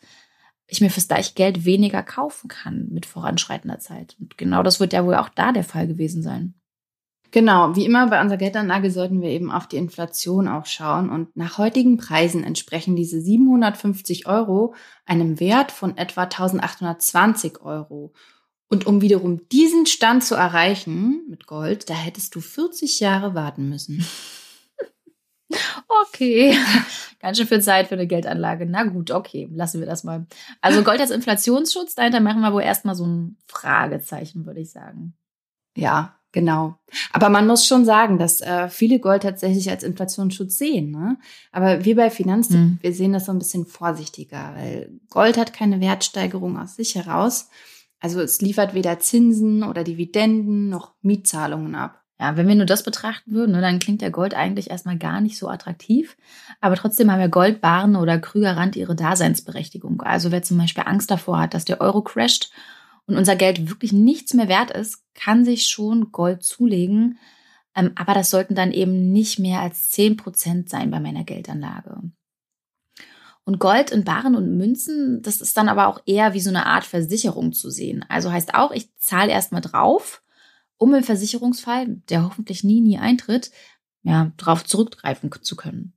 ich 0.70 0.82
mir 0.82 0.90
fürs 0.90 1.08
gleiche 1.08 1.34
Geld 1.34 1.66
weniger 1.66 2.04
kaufen 2.04 2.48
kann 2.48 2.88
mit 2.90 3.06
voranschreitender 3.06 3.80
Zeit. 3.80 4.16
Und 4.20 4.38
genau 4.38 4.64
das 4.64 4.80
wird 4.80 4.94
ja 4.94 5.04
wohl 5.04 5.16
auch 5.16 5.30
da 5.30 5.52
der 5.52 5.64
Fall 5.64 5.88
gewesen 5.88 6.22
sein. 6.22 6.54
Genau, 7.32 7.76
wie 7.76 7.86
immer 7.86 8.08
bei 8.08 8.22
unserer 8.22 8.40
Geldanlage 8.40 8.90
sollten 8.90 9.22
wir 9.22 9.30
eben 9.30 9.52
auf 9.52 9.68
die 9.68 9.78
Inflation 9.78 10.48
auch 10.48 10.66
schauen. 10.66 11.10
Und 11.10 11.36
nach 11.38 11.60
heutigen 11.60 11.98
Preisen 11.98 12.44
entsprechen 12.44 12.96
diese 12.96 13.22
750 13.22 14.26
Euro 14.28 14.74
einem 15.06 15.40
Wert 15.40 15.72
von 15.72 15.96
etwa 15.98 16.24
1820 16.24 17.62
Euro. 17.62 18.14
Und 18.68 18.88
um 18.88 19.02
wiederum 19.02 19.48
diesen 19.50 19.86
Stand 19.86 20.24
zu 20.24 20.36
erreichen 20.36 21.24
mit 21.30 21.46
Gold, 21.46 21.90
da 21.90 21.94
hättest 21.94 22.34
du 22.36 22.42
40 22.42 23.00
Jahre 23.00 23.36
warten 23.36 23.70
müssen. 23.70 24.06
Okay, 25.88 26.56
ganz 27.20 27.38
schön 27.38 27.48
viel 27.48 27.62
Zeit 27.62 27.88
für 27.88 27.96
eine 27.96 28.06
Geldanlage. 28.06 28.68
Na 28.68 28.84
gut, 28.84 29.10
okay, 29.10 29.50
lassen 29.52 29.80
wir 29.80 29.88
das 29.88 30.04
mal. 30.04 30.28
Also 30.62 30.84
Gold 30.84 31.02
als 31.02 31.10
Inflationsschutz, 31.10 31.96
dahinter 31.96 32.20
machen 32.20 32.42
wir 32.42 32.54
wohl 32.54 32.62
erstmal 32.62 32.94
so 32.94 33.08
ein 33.08 33.36
Fragezeichen, 33.48 34.46
würde 34.46 34.60
ich 34.60 34.70
sagen. 34.70 35.16
Ja, 35.76 36.19
genau. 36.32 36.76
Aber 37.12 37.30
man 37.30 37.48
muss 37.48 37.66
schon 37.66 37.86
sagen, 37.86 38.18
dass 38.18 38.42
äh, 38.42 38.70
viele 38.70 39.00
Gold 39.00 39.24
tatsächlich 39.24 39.70
als 39.70 39.84
Inflationsschutz 39.84 40.58
sehen. 40.58 40.92
Ne? 40.92 41.18
Aber 41.52 41.86
wir 41.86 41.96
bei 41.96 42.10
Finanztipp, 42.10 42.58
hm. 42.58 42.80
wir 42.82 42.94
sehen 42.94 43.14
das 43.14 43.26
so 43.26 43.32
ein 43.32 43.40
bisschen 43.40 43.66
vorsichtiger, 43.66 44.54
weil 44.56 44.92
Gold 45.10 45.38
hat 45.38 45.54
keine 45.54 45.80
Wertsteigerung 45.82 46.58
aus 46.58 46.76
sich 46.76 46.96
heraus. 46.96 47.50
Also 48.00 48.22
es 48.22 48.42
liefert 48.42 48.74
weder 48.74 49.00
Zinsen 49.00 49.64
oder 49.64 49.84
Dividenden 49.84 50.70
noch 50.70 50.94
Mietzahlungen 51.02 51.76
ab. 51.76 52.00
Ja, 52.22 52.36
wenn 52.36 52.50
wir 52.50 52.56
nur 52.56 52.66
das 52.66 52.84
betrachten 52.84 53.32
würden, 53.32 53.54
ne, 53.54 53.62
dann 53.62 53.80
klingt 53.80 54.02
der 54.02 54.12
Gold 54.12 54.34
eigentlich 54.34 54.70
erstmal 54.70 54.98
gar 54.98 55.22
nicht 55.22 55.38
so 55.38 55.48
attraktiv. 55.48 56.18
Aber 56.60 56.76
trotzdem 56.76 57.10
haben 57.10 57.22
ja 57.22 57.28
Goldbaren 57.28 57.96
oder 57.96 58.20
Krügerrand 58.20 58.76
ihre 58.76 58.96
Daseinsberechtigung. 58.96 60.02
Also 60.02 60.30
wer 60.30 60.44
zum 60.44 60.58
Beispiel 60.58 60.84
Angst 60.86 61.10
davor 61.10 61.40
hat, 61.40 61.54
dass 61.54 61.64
der 61.64 61.80
Euro 61.80 62.02
crasht 62.02 62.52
und 63.10 63.18
unser 63.18 63.36
Geld 63.36 63.70
wirklich 63.70 63.92
nichts 63.92 64.34
mehr 64.34 64.48
wert 64.48 64.72
ist, 64.72 65.04
kann 65.16 65.44
sich 65.44 65.68
schon 65.68 66.12
Gold 66.12 66.44
zulegen. 66.44 67.18
Ähm, 67.76 67.92
aber 67.96 68.14
das 68.14 68.30
sollten 68.30 68.56
dann 68.56 68.72
eben 68.72 69.12
nicht 69.12 69.40
mehr 69.40 69.62
als 69.62 69.90
10 69.90 70.16
Prozent 70.16 70.70
sein 70.70 70.92
bei 70.92 71.00
meiner 71.00 71.24
Geldanlage. 71.24 72.02
Und 73.44 73.60
Gold 73.60 73.90
in 73.90 74.04
Baren 74.04 74.36
und 74.36 74.58
Münzen, 74.58 75.24
das 75.24 75.42
ist 75.42 75.58
dann 75.58 75.70
aber 75.70 75.88
auch 75.88 76.02
eher 76.06 76.34
wie 76.36 76.40
so 76.40 76.50
eine 76.50 76.68
Art 76.68 76.86
Versicherung 76.86 77.52
zu 77.52 77.72
sehen. 77.72 78.06
Also 78.08 78.32
heißt 78.32 78.54
auch, 78.54 78.72
ich 78.72 78.96
zahle 78.98 79.32
erstmal 79.32 79.62
drauf 79.62 80.22
um 80.78 80.96
im 80.96 81.04
Versicherungsfall, 81.04 81.88
der 82.10 82.24
hoffentlich 82.24 82.64
nie, 82.64 82.80
nie 82.80 82.98
eintritt, 82.98 83.52
ja, 84.02 84.32
darauf 84.38 84.64
zurückgreifen 84.64 85.30
zu 85.42 85.56
können. 85.56 85.94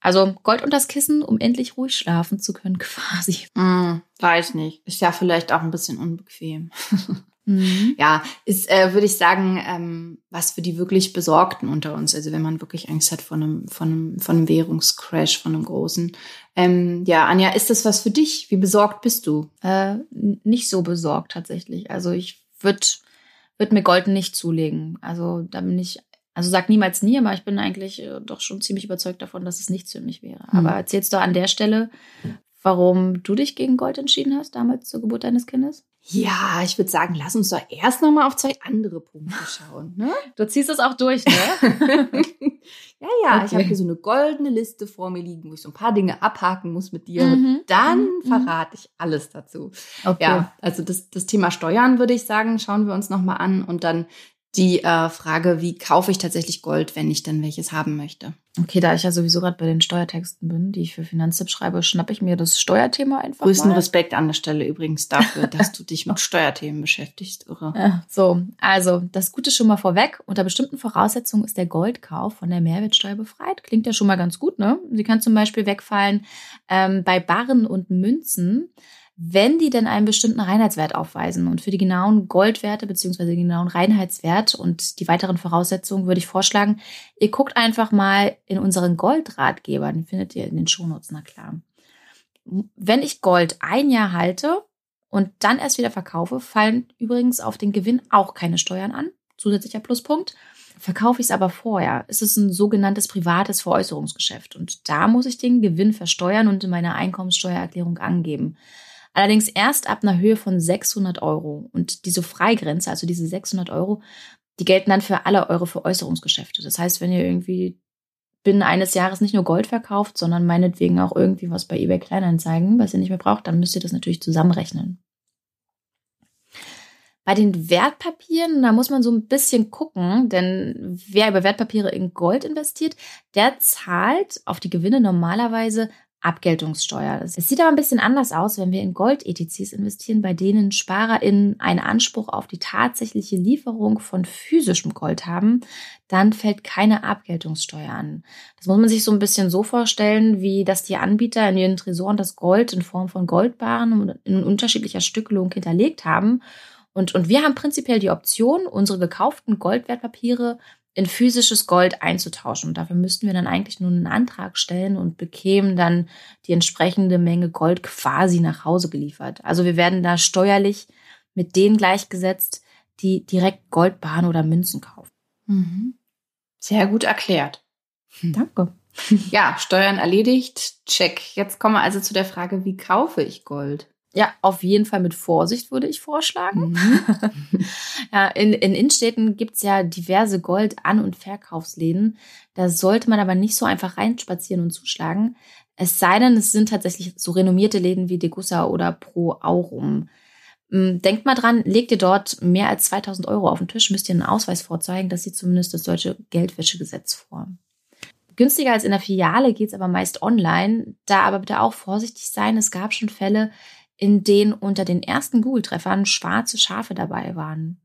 Also 0.00 0.34
Gold 0.42 0.62
und 0.62 0.72
das 0.72 0.88
Kissen, 0.88 1.22
um 1.22 1.38
endlich 1.38 1.76
ruhig 1.76 1.96
schlafen 1.96 2.38
zu 2.38 2.52
können, 2.52 2.78
quasi. 2.78 3.46
Mm, 3.54 4.00
weiß 4.20 4.54
nicht. 4.54 4.82
Ist 4.86 5.00
ja 5.00 5.12
vielleicht 5.12 5.52
auch 5.52 5.62
ein 5.62 5.70
bisschen 5.70 5.98
unbequem. 5.98 6.70
mhm. 7.44 7.94
Ja, 7.98 8.22
ist, 8.44 8.70
äh, 8.70 8.92
würde 8.92 9.06
ich 9.06 9.16
sagen, 9.16 9.62
ähm, 9.66 10.18
was 10.30 10.52
für 10.52 10.62
die 10.62 10.78
wirklich 10.78 11.12
Besorgten 11.12 11.68
unter 11.68 11.94
uns. 11.94 12.14
Also 12.14 12.32
wenn 12.32 12.42
man 12.42 12.60
wirklich 12.60 12.88
Angst 12.88 13.10
hat 13.12 13.22
vor 13.22 13.36
einem, 13.36 13.66
von 13.68 13.88
einem, 13.88 14.18
von 14.20 14.36
einem 14.36 14.48
Währungscrash, 14.48 15.38
von 15.42 15.54
einem 15.54 15.64
großen. 15.64 16.16
Ähm, 16.54 17.04
ja, 17.06 17.26
Anja, 17.26 17.50
ist 17.50 17.70
das 17.70 17.84
was 17.84 18.00
für 18.00 18.10
dich? 18.10 18.50
Wie 18.50 18.56
besorgt 18.56 19.02
bist 19.02 19.26
du? 19.26 19.50
Äh, 19.62 19.96
nicht 20.10 20.68
so 20.68 20.82
besorgt 20.82 21.32
tatsächlich. 21.32 21.90
Also 21.90 22.12
ich 22.12 22.44
würde 22.60 22.86
würde 23.58 23.74
mir 23.74 23.82
Gold 23.82 24.06
nicht 24.06 24.36
zulegen. 24.36 24.98
Also 25.00 25.42
da 25.42 25.60
bin 25.60 25.78
ich, 25.78 25.98
also 26.38 26.50
sag 26.50 26.68
niemals 26.68 27.02
nie, 27.02 27.18
aber 27.18 27.34
ich 27.34 27.42
bin 27.42 27.58
eigentlich 27.58 28.00
äh, 28.00 28.20
doch 28.20 28.40
schon 28.40 28.60
ziemlich 28.60 28.84
überzeugt 28.84 29.20
davon, 29.20 29.44
dass 29.44 29.58
es 29.58 29.70
nichts 29.70 29.90
für 29.90 30.00
mich 30.00 30.22
wäre. 30.22 30.44
Mhm. 30.52 30.58
Aber 30.60 30.70
erzählst 30.70 31.12
du 31.12 31.18
an 31.18 31.34
der 31.34 31.48
Stelle, 31.48 31.90
warum 32.62 33.24
du 33.24 33.34
dich 33.34 33.56
gegen 33.56 33.76
Gold 33.76 33.98
entschieden 33.98 34.36
hast, 34.36 34.54
damals 34.54 34.88
zur 34.88 35.00
Geburt 35.00 35.24
deines 35.24 35.46
Kindes? 35.46 35.84
Ja, 36.02 36.62
ich 36.62 36.78
würde 36.78 36.92
sagen, 36.92 37.16
lass 37.16 37.34
uns 37.34 37.48
doch 37.48 37.60
erst 37.70 38.02
noch 38.02 38.12
mal 38.12 38.28
auf 38.28 38.36
zwei 38.36 38.52
andere 38.64 39.00
Punkte 39.00 39.34
schauen. 39.48 39.94
Ne? 39.96 40.12
Du 40.36 40.46
ziehst 40.46 40.68
das 40.68 40.78
auch 40.78 40.94
durch, 40.94 41.24
ne? 41.24 41.32
ja, 43.00 43.08
ja, 43.24 43.36
okay. 43.38 43.46
ich 43.46 43.54
habe 43.54 43.64
hier 43.64 43.76
so 43.76 43.82
eine 43.82 43.96
goldene 43.96 44.50
Liste 44.50 44.86
vor 44.86 45.10
mir 45.10 45.20
liegen, 45.20 45.50
wo 45.50 45.54
ich 45.54 45.62
so 45.62 45.70
ein 45.70 45.74
paar 45.74 45.92
Dinge 45.92 46.22
abhaken 46.22 46.72
muss 46.72 46.92
mit 46.92 47.08
dir. 47.08 47.26
Mhm. 47.26 47.62
Dann 47.66 48.04
mhm. 48.04 48.28
verrate 48.28 48.76
ich 48.76 48.88
alles 48.96 49.30
dazu. 49.30 49.72
Okay. 50.04 50.22
Ja, 50.22 50.52
also 50.62 50.84
das, 50.84 51.10
das 51.10 51.26
Thema 51.26 51.50
Steuern 51.50 51.98
würde 51.98 52.14
ich 52.14 52.22
sagen, 52.22 52.60
schauen 52.60 52.86
wir 52.86 52.94
uns 52.94 53.10
noch 53.10 53.22
mal 53.22 53.34
an 53.34 53.64
und 53.64 53.82
dann 53.82 54.06
die 54.58 54.82
äh, 54.82 55.08
Frage, 55.08 55.60
wie 55.60 55.78
kaufe 55.78 56.10
ich 56.10 56.18
tatsächlich 56.18 56.62
Gold, 56.62 56.96
wenn 56.96 57.10
ich 57.10 57.22
denn 57.22 57.42
welches 57.42 57.70
haben 57.70 57.96
möchte. 57.96 58.32
Okay, 58.60 58.80
da 58.80 58.92
ich 58.92 59.04
ja 59.04 59.12
sowieso 59.12 59.38
gerade 59.40 59.56
bei 59.56 59.66
den 59.66 59.80
Steuertexten 59.80 60.48
bin, 60.48 60.72
die 60.72 60.82
ich 60.82 60.96
für 60.96 61.04
Finanztipp 61.04 61.48
schreibe, 61.48 61.84
schnappe 61.84 62.12
ich 62.12 62.22
mir 62.22 62.34
das 62.34 62.60
Steuerthema 62.60 63.18
einfach 63.18 63.44
Größten 63.44 63.68
mal. 63.68 63.76
Respekt 63.76 64.14
an 64.14 64.26
der 64.26 64.34
Stelle 64.34 64.66
übrigens 64.66 65.08
dafür, 65.08 65.46
dass 65.46 65.70
du 65.70 65.84
dich 65.84 66.06
mit 66.06 66.18
Steuerthemen 66.18 66.80
beschäftigst. 66.80 67.46
Irre. 67.46 67.72
Ja, 67.76 68.04
so, 68.08 68.42
also 68.60 69.00
das 69.12 69.30
Gute 69.30 69.52
schon 69.52 69.68
mal 69.68 69.76
vorweg. 69.76 70.20
Unter 70.26 70.42
bestimmten 70.42 70.76
Voraussetzungen 70.76 71.44
ist 71.44 71.56
der 71.56 71.66
Goldkauf 71.66 72.34
von 72.34 72.50
der 72.50 72.60
Mehrwertsteuer 72.60 73.14
befreit. 73.14 73.62
Klingt 73.62 73.86
ja 73.86 73.92
schon 73.92 74.08
mal 74.08 74.16
ganz 74.16 74.40
gut, 74.40 74.58
ne? 74.58 74.80
Sie 74.90 75.04
kann 75.04 75.20
zum 75.20 75.34
Beispiel 75.34 75.64
wegfallen 75.64 76.26
ähm, 76.68 77.04
bei 77.04 77.20
Barren 77.20 77.64
und 77.64 77.90
Münzen 77.90 78.70
wenn 79.20 79.58
die 79.58 79.68
denn 79.68 79.88
einen 79.88 80.06
bestimmten 80.06 80.38
Reinheitswert 80.38 80.94
aufweisen. 80.94 81.48
Und 81.48 81.60
für 81.60 81.72
die 81.72 81.78
genauen 81.78 82.28
Goldwerte 82.28 82.86
beziehungsweise 82.86 83.30
den 83.30 83.48
genauen 83.48 83.66
Reinheitswert 83.66 84.54
und 84.54 85.00
die 85.00 85.08
weiteren 85.08 85.38
Voraussetzungen 85.38 86.06
würde 86.06 86.20
ich 86.20 86.28
vorschlagen, 86.28 86.80
ihr 87.18 87.32
guckt 87.32 87.56
einfach 87.56 87.90
mal 87.90 88.36
in 88.46 88.60
unseren 88.60 88.96
Goldratgeber, 88.96 89.92
den 89.92 90.06
findet 90.06 90.36
ihr 90.36 90.46
in 90.46 90.56
den 90.56 90.68
Shownotes, 90.68 91.10
na 91.10 91.22
klar. 91.22 91.60
Wenn 92.44 93.02
ich 93.02 93.20
Gold 93.20 93.56
ein 93.58 93.90
Jahr 93.90 94.12
halte 94.12 94.62
und 95.10 95.30
dann 95.40 95.58
erst 95.58 95.78
wieder 95.78 95.90
verkaufe, 95.90 96.38
fallen 96.38 96.86
übrigens 96.98 97.40
auf 97.40 97.58
den 97.58 97.72
Gewinn 97.72 98.00
auch 98.10 98.34
keine 98.34 98.56
Steuern 98.56 98.92
an. 98.92 99.10
zusätzlicher 99.36 99.80
Pluspunkt. 99.80 100.36
Verkaufe 100.78 101.20
ich 101.20 101.26
es 101.26 101.30
aber 101.32 101.50
vorher, 101.50 102.04
ist 102.06 102.22
es 102.22 102.36
ein 102.36 102.52
sogenanntes 102.52 103.08
privates 103.08 103.62
Veräußerungsgeschäft. 103.62 104.54
Und 104.54 104.88
da 104.88 105.08
muss 105.08 105.26
ich 105.26 105.38
den 105.38 105.60
Gewinn 105.60 105.92
versteuern 105.92 106.46
und 106.46 106.62
in 106.62 106.70
meiner 106.70 106.94
Einkommenssteuererklärung 106.94 107.98
angeben. 107.98 108.56
Allerdings 109.12 109.48
erst 109.48 109.88
ab 109.88 110.00
einer 110.02 110.18
Höhe 110.18 110.36
von 110.36 110.60
600 110.60 111.22
Euro. 111.22 111.68
Und 111.72 112.04
diese 112.04 112.22
Freigrenze, 112.22 112.90
also 112.90 113.06
diese 113.06 113.26
600 113.26 113.70
Euro, 113.70 114.02
die 114.58 114.64
gelten 114.64 114.90
dann 114.90 115.00
für 115.00 115.26
alle 115.26 115.48
eure 115.50 115.66
Veräußerungsgeschäfte. 115.66 116.62
Das 116.62 116.78
heißt, 116.78 117.00
wenn 117.00 117.12
ihr 117.12 117.24
irgendwie 117.24 117.80
binnen 118.44 118.62
eines 118.62 118.94
Jahres 118.94 119.20
nicht 119.20 119.34
nur 119.34 119.44
Gold 119.44 119.66
verkauft, 119.66 120.16
sondern 120.18 120.46
meinetwegen 120.46 121.00
auch 121.00 121.14
irgendwie 121.14 121.50
was 121.50 121.66
bei 121.66 121.78
eBay 121.78 121.98
Kleinanzeigen, 121.98 122.78
was 122.78 122.94
ihr 122.94 123.00
nicht 123.00 123.10
mehr 123.10 123.18
braucht, 123.18 123.46
dann 123.46 123.58
müsst 123.60 123.74
ihr 123.74 123.82
das 123.82 123.92
natürlich 123.92 124.22
zusammenrechnen. 124.22 125.02
Bei 127.24 127.34
den 127.34 127.68
Wertpapieren, 127.68 128.62
da 128.62 128.72
muss 128.72 128.88
man 128.88 129.02
so 129.02 129.10
ein 129.10 129.26
bisschen 129.26 129.70
gucken, 129.70 130.30
denn 130.30 130.98
wer 131.08 131.28
über 131.28 131.44
Wertpapiere 131.44 131.90
in 131.90 132.14
Gold 132.14 132.42
investiert, 132.42 132.96
der 133.34 133.58
zahlt 133.58 134.40
auf 134.46 134.60
die 134.60 134.70
Gewinne 134.70 135.02
normalerweise 135.02 135.90
Abgeltungssteuer. 136.20 137.20
Es 137.22 137.34
sieht 137.34 137.60
aber 137.60 137.68
ein 137.68 137.76
bisschen 137.76 138.00
anders 138.00 138.32
aus, 138.32 138.58
wenn 138.58 138.72
wir 138.72 138.82
in 138.82 138.92
Gold-ETCs 138.92 139.72
investieren, 139.72 140.20
bei 140.20 140.34
denen 140.34 140.72
SparerInnen 140.72 141.60
einen 141.60 141.78
Anspruch 141.78 142.28
auf 142.28 142.48
die 142.48 142.58
tatsächliche 142.58 143.36
Lieferung 143.36 144.00
von 144.00 144.24
physischem 144.24 144.94
Gold 144.94 145.26
haben, 145.26 145.60
dann 146.08 146.32
fällt 146.32 146.64
keine 146.64 147.04
Abgeltungssteuer 147.04 147.90
an. 147.90 148.24
Das 148.56 148.66
muss 148.66 148.78
man 148.78 148.88
sich 148.88 149.04
so 149.04 149.12
ein 149.12 149.20
bisschen 149.20 149.48
so 149.48 149.62
vorstellen, 149.62 150.40
wie 150.40 150.64
dass 150.64 150.82
die 150.82 150.96
Anbieter 150.96 151.48
in 151.48 151.56
ihren 151.56 151.76
Tresoren 151.76 152.16
das 152.16 152.34
Gold 152.34 152.72
in 152.72 152.82
Form 152.82 153.08
von 153.08 153.26
Goldbaren 153.26 154.14
in 154.24 154.42
unterschiedlicher 154.42 155.00
Stückelung 155.00 155.52
hinterlegt 155.52 156.04
haben. 156.04 156.42
Und, 156.94 157.14
und 157.14 157.28
wir 157.28 157.42
haben 157.42 157.54
prinzipiell 157.54 158.00
die 158.00 158.10
Option, 158.10 158.66
unsere 158.66 158.98
gekauften 158.98 159.60
Goldwertpapiere 159.60 160.58
in 160.94 161.06
physisches 161.06 161.66
Gold 161.66 162.02
einzutauschen. 162.02 162.70
Und 162.70 162.78
dafür 162.78 162.96
müssten 162.96 163.26
wir 163.26 163.34
dann 163.34 163.46
eigentlich 163.46 163.80
nur 163.80 163.90
einen 163.90 164.06
Antrag 164.06 164.58
stellen 164.58 164.96
und 164.96 165.16
bekämen 165.16 165.76
dann 165.76 166.08
die 166.46 166.52
entsprechende 166.52 167.18
Menge 167.18 167.50
Gold 167.50 167.82
quasi 167.82 168.40
nach 168.40 168.64
Hause 168.64 168.88
geliefert. 168.88 169.44
Also 169.44 169.64
wir 169.64 169.76
werden 169.76 170.02
da 170.02 170.18
steuerlich 170.18 170.88
mit 171.34 171.54
denen 171.54 171.76
gleichgesetzt, 171.76 172.62
die 173.00 173.24
direkt 173.24 173.70
Goldbahn 173.70 174.24
oder 174.24 174.42
Münzen 174.42 174.80
kaufen. 174.80 175.12
Mhm. 175.46 175.94
Sehr 176.58 176.86
gut 176.88 177.04
erklärt. 177.04 177.64
Danke. 178.22 178.74
Ja, 179.30 179.56
Steuern 179.58 179.98
erledigt. 179.98 180.84
Check. 180.86 181.36
Jetzt 181.36 181.60
kommen 181.60 181.74
wir 181.74 181.82
also 181.82 182.00
zu 182.00 182.14
der 182.14 182.24
Frage, 182.24 182.64
wie 182.64 182.76
kaufe 182.76 183.22
ich 183.22 183.44
Gold? 183.44 183.88
Ja, 184.18 184.32
auf 184.42 184.64
jeden 184.64 184.84
Fall 184.84 184.98
mit 184.98 185.14
Vorsicht 185.14 185.70
würde 185.70 185.86
ich 185.86 186.00
vorschlagen. 186.00 186.72
Mhm. 186.72 187.64
ja, 188.12 188.26
in, 188.26 188.52
in 188.52 188.74
Innenstädten 188.74 189.36
gibt's 189.36 189.62
ja 189.62 189.84
diverse 189.84 190.40
Gold-An- 190.40 191.04
und 191.04 191.14
Verkaufsläden. 191.14 192.18
Da 192.54 192.68
sollte 192.68 193.08
man 193.10 193.20
aber 193.20 193.36
nicht 193.36 193.54
so 193.54 193.64
einfach 193.64 193.96
reinspazieren 193.96 194.64
und 194.64 194.72
zuschlagen. 194.72 195.36
Es 195.76 196.00
sei 196.00 196.18
denn, 196.18 196.36
es 196.36 196.50
sind 196.50 196.70
tatsächlich 196.70 197.12
so 197.16 197.30
renommierte 197.30 197.78
Läden 197.78 198.08
wie 198.08 198.18
Degussa 198.18 198.64
oder 198.64 198.90
Pro 198.90 199.38
Aurum. 199.40 200.08
Hm, 200.72 201.00
denkt 201.00 201.24
mal 201.24 201.36
dran, 201.36 201.62
legt 201.64 201.92
ihr 201.92 201.98
dort 201.98 202.42
mehr 202.42 202.68
als 202.68 202.86
2000 202.86 203.28
Euro 203.28 203.48
auf 203.48 203.58
den 203.58 203.68
Tisch, 203.68 203.88
müsst 203.92 204.08
ihr 204.08 204.16
einen 204.16 204.24
Ausweis 204.24 204.62
vorzeigen. 204.62 205.10
Das 205.10 205.22
sieht 205.22 205.36
zumindest 205.36 205.74
das 205.74 205.84
deutsche 205.84 206.16
Geldwäschegesetz 206.30 207.14
vor. 207.14 207.46
Günstiger 208.38 208.72
als 208.72 208.84
in 208.84 208.92
der 208.92 209.00
Filiale 209.00 209.52
geht's 209.52 209.74
aber 209.74 209.88
meist 209.88 210.22
online. 210.22 210.94
Da 211.06 211.22
aber 211.22 211.40
bitte 211.40 211.60
auch 211.60 211.74
vorsichtig 211.74 212.30
sein. 212.30 212.56
Es 212.56 212.70
gab 212.70 212.94
schon 212.94 213.08
Fälle, 213.08 213.50
in 213.98 214.24
denen 214.24 214.54
unter 214.54 214.84
den 214.84 215.02
ersten 215.02 215.42
Google-Treffern 215.42 216.06
schwarze 216.06 216.56
Schafe 216.56 216.94
dabei 216.94 217.36
waren. 217.36 217.80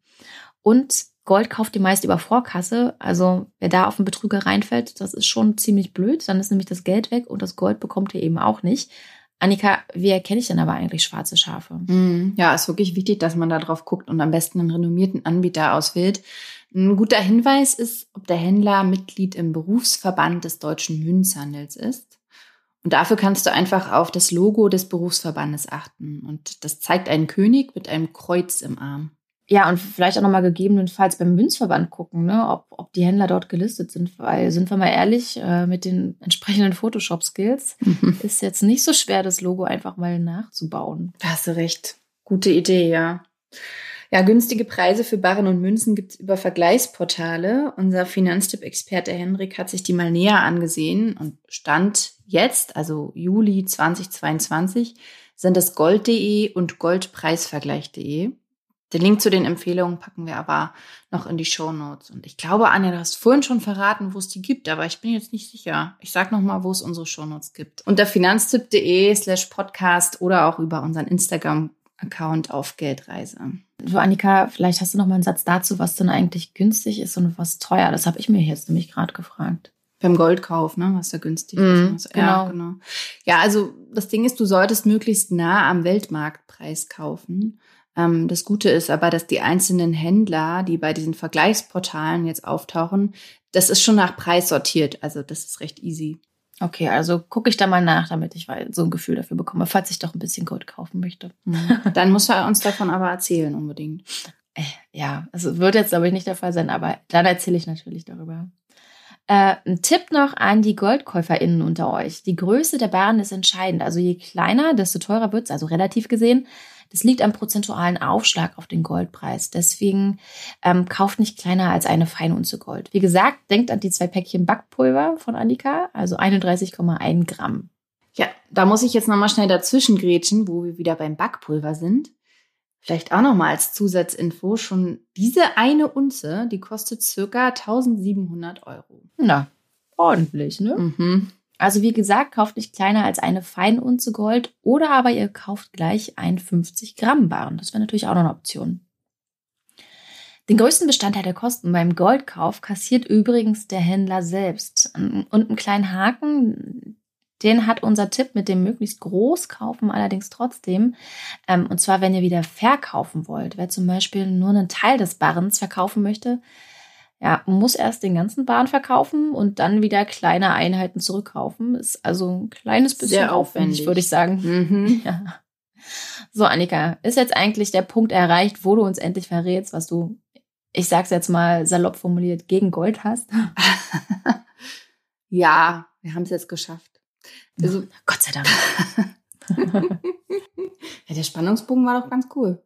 Und 0.62 1.06
Gold 1.26 1.50
kauft 1.50 1.76
ihr 1.76 1.82
meist 1.82 2.04
über 2.04 2.18
Vorkasse. 2.18 2.96
Also 3.00 3.48
wer 3.60 3.70
da 3.70 3.88
auf 3.88 4.00
einen 4.00 4.06
Betrüger 4.06 4.46
reinfällt, 4.46 5.02
das 5.02 5.14
ist 5.14 5.26
schon 5.26 5.58
ziemlich 5.58 5.94
blöd. 5.94 6.28
Dann 6.28 6.40
ist 6.40 6.52
nämlich 6.52 6.68
das 6.68 6.84
Geld 6.84 7.12
weg 7.12 7.30
und 7.30 7.42
das 7.42 7.56
Gold 7.56 7.80
bekommt 7.80 8.14
ihr 8.14 8.24
eben 8.24 8.38
auch 8.38 8.64
nicht. 8.64 8.92
Annika, 9.40 9.80
wie 9.94 10.10
erkenne 10.10 10.40
ich 10.40 10.48
denn 10.48 10.60
aber 10.60 10.74
eigentlich 10.74 11.04
schwarze 11.04 11.36
Schafe? 11.36 11.74
Mm, 11.74 12.34
ja, 12.38 12.54
ist 12.54 12.68
wirklich 12.68 12.96
wichtig, 12.96 13.20
dass 13.20 13.36
man 13.36 13.50
da 13.50 13.60
drauf 13.60 13.84
guckt 13.84 14.10
und 14.10 14.22
am 14.22 14.32
besten 14.32 14.60
einen 14.60 14.72
renommierten 14.72 15.26
Anbieter 15.26 15.74
auswählt. 15.74 16.22
Ein 16.74 16.96
guter 16.96 17.20
Hinweis 17.20 17.74
ist, 17.74 18.08
ob 18.14 18.26
der 18.28 18.38
Händler 18.38 18.84
Mitglied 18.84 19.36
im 19.36 19.52
Berufsverband 19.52 20.46
des 20.46 20.60
deutschen 20.60 21.04
Münzhandels 21.04 21.76
ist. 21.76 22.20
Und 22.84 22.94
dafür 22.94 23.16
kannst 23.16 23.46
du 23.46 23.52
einfach 23.52 23.92
auf 23.92 24.12
das 24.12 24.32
Logo 24.32 24.68
des 24.68 24.90
Berufsverbandes 24.90 25.70
achten. 25.72 26.22
Und 26.28 26.64
das 26.66 26.80
zeigt 26.80 27.08
einen 27.08 27.28
König 27.28 27.76
mit 27.76 27.88
einem 27.88 28.12
Kreuz 28.12 28.62
im 28.62 28.78
Arm. 28.78 29.12
Ja, 29.50 29.70
und 29.70 29.78
vielleicht 29.78 30.18
auch 30.18 30.22
nochmal 30.22 30.42
gegebenenfalls 30.42 31.18
beim 31.18 31.36
Münzverband 31.36 31.90
gucken, 31.90 32.26
ne, 32.26 32.48
ob, 32.50 32.66
ob 32.70 32.94
die 32.94 33.06
Händler 33.06 33.28
dort 33.28 33.50
gelistet 33.50 33.92
sind. 33.92 34.18
Weil, 34.18 34.52
sind 34.52 34.70
wir 34.70 34.78
mal 34.78 34.88
ehrlich, 34.88 35.38
äh, 35.42 35.68
mit 35.68 35.86
den 35.86 36.16
entsprechenden 36.22 36.74
Photoshop-Skills 36.74 37.78
ist 38.24 38.42
jetzt 38.42 38.64
nicht 38.64 38.84
so 38.84 38.94
schwer, 38.94 39.22
das 39.22 39.42
Logo 39.42 39.64
einfach 39.64 39.98
mal 39.98 40.20
nachzubauen. 40.20 41.12
Da 41.20 41.30
hast 41.30 41.48
du 41.48 41.56
recht. 41.56 41.98
Gute 42.24 42.52
Idee, 42.52 42.90
ja. 42.90 43.24
Ja, 44.14 44.22
günstige 44.22 44.64
Preise 44.64 45.04
für 45.04 45.18
Barren 45.18 45.48
und 45.48 45.60
Münzen 45.60 45.96
gibt 45.96 46.12
es 46.12 46.20
über 46.20 46.38
Vergleichsportale. 46.38 47.74
Unser 47.78 48.06
Finanztipp-Experte 48.06 49.12
Henrik 49.12 49.58
hat 49.58 49.72
sich 49.72 49.82
die 49.82 49.94
mal 49.94 50.12
näher 50.12 50.40
angesehen 50.42 51.18
und 51.18 51.40
stand 51.48 52.12
jetzt, 52.28 52.76
also 52.76 53.12
Juli 53.16 53.66
2022, 53.66 54.94
sind 55.36 55.58
es 55.58 55.74
gold.de 55.74 56.54
und 56.54 56.78
goldpreisvergleich.de. 56.78 58.34
Den 58.94 59.02
Link 59.02 59.20
zu 59.20 59.32
den 59.32 59.46
Empfehlungen 59.46 59.98
packen 59.98 60.28
wir 60.28 60.36
aber 60.36 60.76
noch 61.10 61.26
in 61.26 61.38
die 61.38 61.46
Show 61.46 61.72
Notes. 61.72 62.12
Und 62.12 62.28
ich 62.28 62.38
glaube, 62.38 62.70
Anja, 62.70 62.92
du 62.92 63.00
hast 63.00 63.16
vorhin 63.16 63.42
schon 63.42 63.62
verraten, 63.62 64.14
wo 64.14 64.20
es 64.20 64.28
die 64.28 64.44
gibt, 64.44 64.70
aber 64.70 64.86
ich 64.86 65.00
bin 65.02 65.14
jetzt 65.14 65.34
nicht 65.34 65.50
sicher. 65.50 65.98
Ich 66.02 66.12
sag 66.12 66.32
noch 66.32 66.42
mal, 66.42 66.64
wo 66.64 66.70
es 66.70 66.84
unsere 66.84 67.08
Show 67.08 67.26
Notes 67.26 67.54
gibt. 67.54 67.82
Unter 67.88 68.06
finanztipp.de 68.06 69.16
slash 69.16 69.48
podcast 69.48 70.22
oder 70.22 70.46
auch 70.46 70.60
über 70.60 70.84
unseren 70.84 71.08
Instagram-Account 72.02 72.52
auf 72.52 72.78
Geldreise. 72.78 73.38
Du, 73.78 73.98
Annika, 73.98 74.48
vielleicht 74.48 74.82
hast 74.82 74.94
du 74.94 74.98
noch 74.98 75.08
mal 75.08 75.16
einen 75.16 75.24
Satz 75.24 75.44
dazu, 75.44 75.80
was 75.80 75.96
denn 75.96 76.10
eigentlich 76.10 76.54
günstig 76.54 77.00
ist 77.00 77.18
und 77.18 77.38
was 77.38 77.60
teuer. 77.60 77.92
Das 77.92 78.06
habe 78.06 78.20
ich 78.20 78.30
mir 78.30 78.42
jetzt 78.42 78.70
nämlich 78.70 78.92
gerade 78.92 79.14
gefragt. 79.14 79.74
Beim 80.00 80.16
Goldkauf, 80.18 80.76
ne, 80.76 80.94
was 80.96 81.12
ja 81.14 81.20
günstig 81.20 81.60
mm, 81.60 81.96
ist. 81.96 82.14
Ja, 82.16 82.44
genau. 82.44 82.52
genau. 82.52 82.80
Ja, 83.26 83.40
also 83.40 83.74
das 83.94 84.10
Ding 84.10 84.26
ist, 84.26 84.40
du 84.40 84.46
solltest 84.46 84.86
möglichst 84.86 85.32
nah 85.32 85.70
am 85.70 85.86
Weltmarktpreis 85.86 86.90
kaufen. 86.90 87.60
Ähm, 87.96 88.28
das 88.28 88.44
Gute 88.44 88.70
ist 88.70 88.90
aber, 88.90 89.10
dass 89.10 89.28
die 89.28 89.40
einzelnen 89.40 89.94
Händler, 89.94 90.64
die 90.64 90.78
bei 90.78 90.94
diesen 90.94 91.14
Vergleichsportalen 91.14 92.26
jetzt 92.26 92.46
auftauchen, 92.46 93.14
das 93.54 93.70
ist 93.70 93.82
schon 93.82 93.96
nach 93.96 94.18
Preis 94.18 94.50
sortiert. 94.50 95.02
Also 95.04 95.24
das 95.24 95.46
ist 95.46 95.62
recht 95.62 95.80
easy. 95.80 96.20
Okay, 96.64 96.88
also 96.88 97.20
gucke 97.20 97.50
ich 97.50 97.58
da 97.58 97.68
mal 97.68 97.84
nach, 97.84 98.08
damit 98.08 98.36
ich 98.36 98.48
so 98.72 98.86
ein 98.86 98.90
Gefühl 98.90 99.18
dafür 99.18 99.36
bekomme, 99.36 99.66
falls 99.66 99.92
ich 99.92 100.00
doch 100.00 100.16
ein 100.16 100.20
bisschen 100.20 100.46
Gold 100.46 100.66
kaufen 100.66 101.02
möchte. 101.02 101.32
Mhm. 101.44 101.82
Dann 101.94 102.10
muss 102.10 102.30
er 102.30 102.48
uns 102.48 102.62
davon 102.62 102.90
aber 102.90 103.10
erzählen, 103.10 103.54
unbedingt. 103.54 104.08
Äh, 104.54 104.62
ja, 104.94 105.28
also 105.34 105.58
wird 105.58 105.76
jetzt, 105.76 105.90
glaube 105.90 106.08
ich, 106.08 106.14
nicht 106.14 106.26
der 106.26 106.38
Fall 106.38 106.54
sein, 106.54 106.70
aber 106.70 107.00
dann 107.10 107.26
erzähle 107.26 107.58
ich 107.58 107.68
natürlich 107.68 108.06
darüber. 108.06 108.48
Äh, 109.28 109.56
ein 109.66 109.82
Tipp 109.82 110.12
noch 110.12 110.38
an 110.38 110.62
die 110.62 110.78
GoldkäuferInnen 110.78 111.62
unter 111.62 111.92
euch. 111.92 112.24
Die 112.24 112.38
Größe 112.38 112.78
der 112.78 112.88
Barren 112.88 113.20
ist 113.20 113.34
entscheidend. 113.34 113.82
Also 113.82 114.00
je 114.00 114.16
kleiner, 114.16 114.74
desto 114.74 115.00
teurer 115.00 115.34
wird 115.34 115.46
es, 115.46 115.52
also 115.52 115.66
relativ 115.66 116.08
gesehen. 116.08 116.48
Das 116.94 117.04
liegt 117.04 117.24
am 117.24 117.34
prozentualen 117.34 117.98
Aufschlag 117.98 118.56
auf 118.58 118.68
den 118.68 118.84
Goldpreis. 118.84 119.50
Deswegen 119.50 120.20
ähm, 120.62 120.88
kauft 120.88 121.20
nicht 121.20 121.40
kleiner 121.40 121.72
als 121.72 121.88
eine 121.88 122.06
Feinunze 122.06 122.60
Gold. 122.60 122.94
Wie 122.94 123.00
gesagt, 123.00 123.40
denkt 123.50 123.72
an 123.72 123.80
die 123.80 123.90
zwei 123.90 124.06
Päckchen 124.06 124.46
Backpulver 124.46 125.16
von 125.18 125.36
Annika, 125.36 125.90
also 125.94 126.18
31,1 126.18 127.26
Gramm. 127.26 127.70
Ja, 128.14 128.28
da 128.52 128.68
muss 128.68 128.84
ich 128.84 128.94
jetzt 128.94 129.08
nochmal 129.08 129.30
schnell 129.30 129.48
dazwischen 129.48 129.98
grätschen, 129.98 130.48
wo 130.48 130.64
wir 130.64 130.78
wieder 130.78 130.96
beim 130.96 131.18
Backpulver 131.18 131.74
sind. 131.74 132.12
Vielleicht 132.80 133.12
auch 133.12 133.22
nochmal 133.22 133.52
als 133.52 133.74
Zusatzinfo, 133.74 134.56
schon 134.56 135.00
diese 135.18 135.58
eine 135.58 135.88
Unze, 135.88 136.48
die 136.52 136.60
kostet 136.60 137.02
circa 137.02 137.48
1700 137.48 138.68
Euro. 138.68 139.02
Na, 139.18 139.48
ordentlich, 139.98 140.60
ne? 140.60 140.76
Mhm. 140.78 141.32
Also 141.58 141.82
wie 141.82 141.94
gesagt, 141.94 142.34
kauft 142.34 142.58
nicht 142.58 142.76
kleiner 142.76 143.06
als 143.06 143.20
eine 143.20 143.42
Feinunze 143.42 144.12
Gold 144.12 144.54
oder 144.62 144.90
aber 144.92 145.12
ihr 145.12 145.30
kauft 145.30 145.74
gleich 145.74 146.18
ein 146.18 146.40
50 146.40 146.96
Gramm 146.96 147.30
Barren. 147.30 147.58
Das 147.58 147.74
wäre 147.74 147.82
natürlich 147.82 148.08
auch 148.08 148.16
noch 148.16 148.22
eine 148.22 148.32
Option. 148.32 148.82
Den 150.50 150.58
größten 150.58 150.88
Bestandteil 150.88 151.24
der 151.24 151.34
Kosten 151.34 151.72
beim 151.72 151.96
Goldkauf 151.96 152.60
kassiert 152.60 153.06
übrigens 153.06 153.68
der 153.68 153.80
Händler 153.80 154.22
selbst. 154.22 154.92
Und 154.96 155.32
einen 155.32 155.56
kleinen 155.56 155.94
Haken, 155.94 156.98
den 157.44 157.66
hat 157.66 157.82
unser 157.82 158.10
Tipp 158.10 158.36
mit 158.36 158.50
dem 158.50 158.64
möglichst 158.64 159.00
groß 159.00 159.48
kaufen 159.48 159.90
allerdings 159.90 160.30
trotzdem. 160.30 160.96
Ähm, 161.48 161.68
und 161.68 161.80
zwar, 161.80 162.02
wenn 162.02 162.14
ihr 162.14 162.22
wieder 162.22 162.44
verkaufen 162.44 163.28
wollt. 163.28 163.58
Wer 163.58 163.70
zum 163.70 163.88
Beispiel 163.88 164.28
nur 164.28 164.50
einen 164.50 164.68
Teil 164.68 164.98
des 164.98 165.16
Barrens 165.16 165.60
verkaufen 165.60 166.04
möchte, 166.04 166.42
ja, 167.24 167.42
muss 167.46 167.74
erst 167.74 168.04
den 168.04 168.16
ganzen 168.16 168.46
Bahn 168.46 168.68
verkaufen 168.68 169.32
und 169.32 169.60
dann 169.60 169.82
wieder 169.82 170.04
kleine 170.04 170.52
Einheiten 170.52 171.00
zurückkaufen. 171.00 171.76
Ist 171.76 172.04
also 172.06 172.44
ein 172.44 172.50
kleines 172.50 172.96
bisschen 172.96 173.20
Sehr 173.20 173.34
aufwendig, 173.34 173.86
würde 173.86 174.02
ich 174.02 174.10
sagen. 174.10 174.42
Mhm. 174.44 175.02
Ja. 175.06 175.40
So, 176.32 176.46
Annika, 176.46 176.98
ist 177.04 177.18
jetzt 177.18 177.36
eigentlich 177.36 177.72
der 177.72 177.82
Punkt 177.82 178.14
erreicht, 178.14 178.64
wo 178.64 178.78
du 178.78 178.84
uns 178.84 178.98
endlich 178.98 179.28
verrätst, 179.28 179.74
was 179.74 179.86
du 179.86 180.18
ich 180.74 180.90
sag's 180.90 181.12
jetzt 181.12 181.30
mal 181.30 181.66
salopp 181.68 181.96
formuliert, 181.96 182.48
gegen 182.48 182.72
Gold 182.72 183.04
hast? 183.04 183.30
ja, 185.30 185.88
wir 186.02 186.16
haben 186.16 186.24
es 186.24 186.32
jetzt 186.32 186.50
geschafft. 186.50 187.00
Also, 187.62 187.84
Gott 188.06 188.22
sei 188.24 188.32
Dank. 188.32 188.48
ja, 191.08 191.16
der 191.16 191.24
Spannungsbogen 191.24 191.86
war 191.86 192.02
doch 192.02 192.10
ganz 192.10 192.28
cool. 192.36 192.62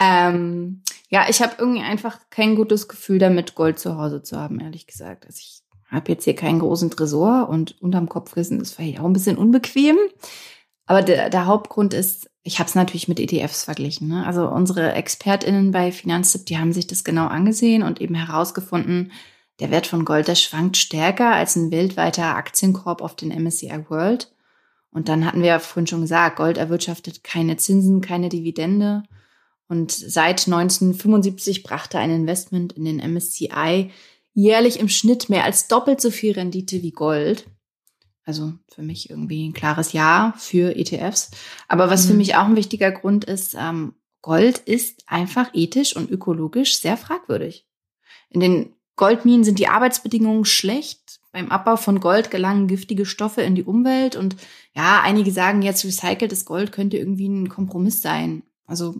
ähm, 0.00 0.82
ja, 1.08 1.26
ich 1.28 1.40
habe 1.42 1.54
irgendwie 1.58 1.82
einfach 1.82 2.18
kein 2.30 2.54
gutes 2.54 2.88
Gefühl 2.88 3.18
damit, 3.18 3.54
Gold 3.54 3.78
zu 3.78 3.96
Hause 3.96 4.22
zu 4.22 4.38
haben, 4.38 4.60
ehrlich 4.60 4.86
gesagt. 4.86 5.26
Also 5.26 5.38
ich 5.40 5.62
habe 5.90 6.12
jetzt 6.12 6.24
hier 6.24 6.34
keinen 6.34 6.58
großen 6.58 6.90
Tresor 6.90 7.48
und 7.48 7.80
unterm 7.80 8.08
Kopfkissen 8.08 8.60
ist 8.60 8.74
vielleicht 8.74 9.00
auch 9.00 9.06
ein 9.06 9.14
bisschen 9.14 9.38
unbequem. 9.38 9.96
Aber 10.86 11.02
der, 11.02 11.30
der 11.30 11.46
Hauptgrund 11.46 11.94
ist, 11.94 12.30
ich 12.42 12.58
habe 12.58 12.68
es 12.68 12.74
natürlich 12.74 13.08
mit 13.08 13.20
ETFs 13.20 13.64
verglichen. 13.64 14.08
Ne? 14.08 14.26
Also 14.26 14.48
unsere 14.48 14.92
ExpertInnen 14.92 15.70
bei 15.70 15.92
Finanztipp, 15.92 16.46
die 16.46 16.58
haben 16.58 16.72
sich 16.72 16.86
das 16.86 17.04
genau 17.04 17.26
angesehen 17.26 17.82
und 17.82 18.00
eben 18.00 18.14
herausgefunden, 18.14 19.12
der 19.60 19.70
Wert 19.70 19.86
von 19.86 20.04
Gold, 20.04 20.28
der 20.28 20.34
schwankt 20.34 20.76
stärker 20.76 21.32
als 21.32 21.56
ein 21.56 21.70
weltweiter 21.70 22.36
Aktienkorb 22.36 23.02
auf 23.02 23.16
den 23.16 23.30
MSCI 23.30 23.86
World. 23.88 24.32
Und 24.90 25.08
dann 25.08 25.26
hatten 25.26 25.40
wir 25.40 25.48
ja 25.48 25.58
vorhin 25.58 25.86
schon 25.86 26.02
gesagt, 26.02 26.36
Gold 26.36 26.58
erwirtschaftet 26.58 27.24
keine 27.24 27.56
Zinsen, 27.56 28.00
keine 28.00 28.28
Dividende. 28.28 29.02
Und 29.68 29.92
seit 29.92 30.46
1975 30.46 31.62
brachte 31.62 31.98
ein 31.98 32.10
Investment 32.10 32.72
in 32.72 32.84
den 32.84 32.96
MSCI 32.96 33.90
jährlich 34.32 34.80
im 34.80 34.88
Schnitt 34.88 35.28
mehr 35.28 35.44
als 35.44 35.68
doppelt 35.68 36.00
so 36.00 36.10
viel 36.10 36.32
Rendite 36.32 36.82
wie 36.82 36.92
Gold. 36.92 37.46
Also 38.24 38.52
für 38.68 38.82
mich 38.82 39.10
irgendwie 39.10 39.48
ein 39.48 39.52
klares 39.52 39.92
Ja 39.92 40.34
für 40.38 40.76
ETFs. 40.76 41.30
Aber 41.66 41.90
was 41.90 42.04
mhm. 42.04 42.08
für 42.08 42.14
mich 42.14 42.36
auch 42.36 42.44
ein 42.44 42.56
wichtiger 42.56 42.92
Grund 42.92 43.24
ist, 43.24 43.56
ähm, 43.58 43.94
Gold 44.22 44.58
ist 44.58 45.04
einfach 45.06 45.50
ethisch 45.54 45.96
und 45.96 46.10
ökologisch 46.10 46.78
sehr 46.78 46.96
fragwürdig. 46.96 47.66
In 48.30 48.40
den 48.40 48.74
Goldminen 48.96 49.44
sind 49.44 49.58
die 49.58 49.68
Arbeitsbedingungen 49.68 50.44
schlecht. 50.44 51.20
Beim 51.32 51.50
Abbau 51.50 51.76
von 51.76 52.00
Gold 52.00 52.30
gelangen 52.30 52.68
giftige 52.68 53.06
Stoffe 53.06 53.42
in 53.42 53.54
die 53.54 53.64
Umwelt. 53.64 54.16
Und 54.16 54.36
ja, 54.74 55.00
einige 55.02 55.30
sagen 55.30 55.62
jetzt, 55.62 55.84
recyceltes 55.84 56.44
Gold 56.44 56.72
könnte 56.72 56.96
irgendwie 56.96 57.28
ein 57.28 57.48
Kompromiss 57.48 58.02
sein. 58.02 58.42
Also 58.66 58.96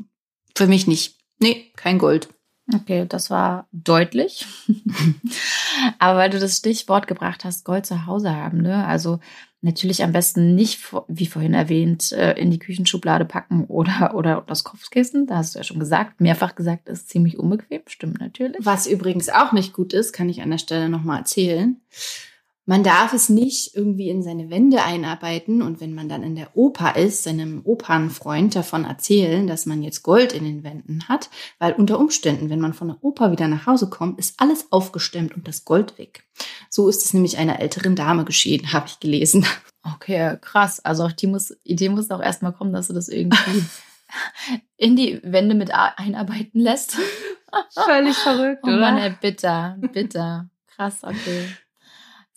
für 0.58 0.66
mich 0.66 0.86
nicht. 0.86 1.16
Nee, 1.38 1.70
kein 1.76 1.98
Gold. 1.98 2.28
Okay, 2.74 3.06
das 3.08 3.30
war 3.30 3.66
deutlich. 3.72 4.44
Aber 5.98 6.18
weil 6.18 6.30
du 6.30 6.38
das 6.38 6.58
Stichwort 6.58 7.06
gebracht 7.06 7.44
hast, 7.44 7.64
Gold 7.64 7.86
zu 7.86 8.04
Hause 8.04 8.34
haben, 8.34 8.60
ne? 8.60 8.84
Also 8.84 9.20
natürlich 9.62 10.02
am 10.02 10.12
besten 10.12 10.54
nicht, 10.54 10.80
wie 11.06 11.26
vorhin 11.26 11.54
erwähnt, 11.54 12.12
äh, 12.12 12.34
in 12.34 12.50
die 12.50 12.58
Küchenschublade 12.58 13.24
packen 13.24 13.64
oder, 13.64 14.14
oder 14.14 14.44
das 14.46 14.64
Kopfkissen. 14.64 15.26
Da 15.26 15.36
hast 15.36 15.54
du 15.54 15.60
ja 15.60 15.64
schon 15.64 15.78
gesagt, 15.78 16.20
mehrfach 16.20 16.56
gesagt, 16.56 16.88
ist 16.88 17.08
ziemlich 17.08 17.38
unbequem. 17.38 17.82
Stimmt 17.86 18.20
natürlich. 18.20 18.58
Was 18.60 18.86
übrigens 18.86 19.28
auch 19.28 19.52
nicht 19.52 19.72
gut 19.72 19.92
ist, 19.92 20.12
kann 20.12 20.28
ich 20.28 20.42
an 20.42 20.50
der 20.50 20.58
Stelle 20.58 20.88
nochmal 20.88 21.20
erzählen. 21.20 21.80
Man 22.68 22.84
darf 22.84 23.14
es 23.14 23.30
nicht 23.30 23.74
irgendwie 23.74 24.10
in 24.10 24.22
seine 24.22 24.50
Wände 24.50 24.82
einarbeiten 24.82 25.62
und 25.62 25.80
wenn 25.80 25.94
man 25.94 26.10
dann 26.10 26.22
in 26.22 26.36
der 26.36 26.54
Oper 26.54 26.96
ist, 26.96 27.22
seinem 27.22 27.62
Opernfreund 27.64 28.54
davon 28.54 28.84
erzählen, 28.84 29.46
dass 29.46 29.64
man 29.64 29.82
jetzt 29.82 30.02
Gold 30.02 30.34
in 30.34 30.44
den 30.44 30.64
Wänden 30.64 31.08
hat, 31.08 31.30
weil 31.58 31.72
unter 31.72 31.98
Umständen, 31.98 32.50
wenn 32.50 32.60
man 32.60 32.74
von 32.74 32.88
der 32.88 32.98
Oper 33.00 33.32
wieder 33.32 33.48
nach 33.48 33.64
Hause 33.64 33.88
kommt, 33.88 34.18
ist 34.18 34.38
alles 34.38 34.70
aufgestemmt 34.70 35.34
und 35.34 35.48
das 35.48 35.64
Gold 35.64 35.96
weg. 35.96 36.24
So 36.68 36.90
ist 36.90 37.06
es 37.06 37.14
nämlich 37.14 37.38
einer 37.38 37.58
älteren 37.58 37.96
Dame 37.96 38.26
geschehen, 38.26 38.70
habe 38.74 38.86
ich 38.86 39.00
gelesen. 39.00 39.46
Okay, 39.94 40.36
krass. 40.38 40.78
Also 40.80 41.04
auch 41.04 41.12
die 41.12 41.26
muss, 41.26 41.56
Idee 41.64 41.88
muss 41.88 42.10
auch 42.10 42.20
erstmal 42.20 42.52
kommen, 42.52 42.74
dass 42.74 42.88
du 42.88 42.92
das 42.92 43.08
irgendwie 43.08 43.64
in 44.76 44.94
die 44.94 45.22
Wände 45.22 45.54
mit 45.54 45.70
einarbeiten 45.72 46.60
lässt. 46.60 46.98
Völlig 47.72 48.18
verrückt, 48.18 48.60
oh 48.64 48.68
oder? 48.68 48.78
Mann, 48.78 49.18
bitter, 49.22 49.78
bitter. 49.90 50.50
Krass, 50.66 50.98
okay. 51.02 51.48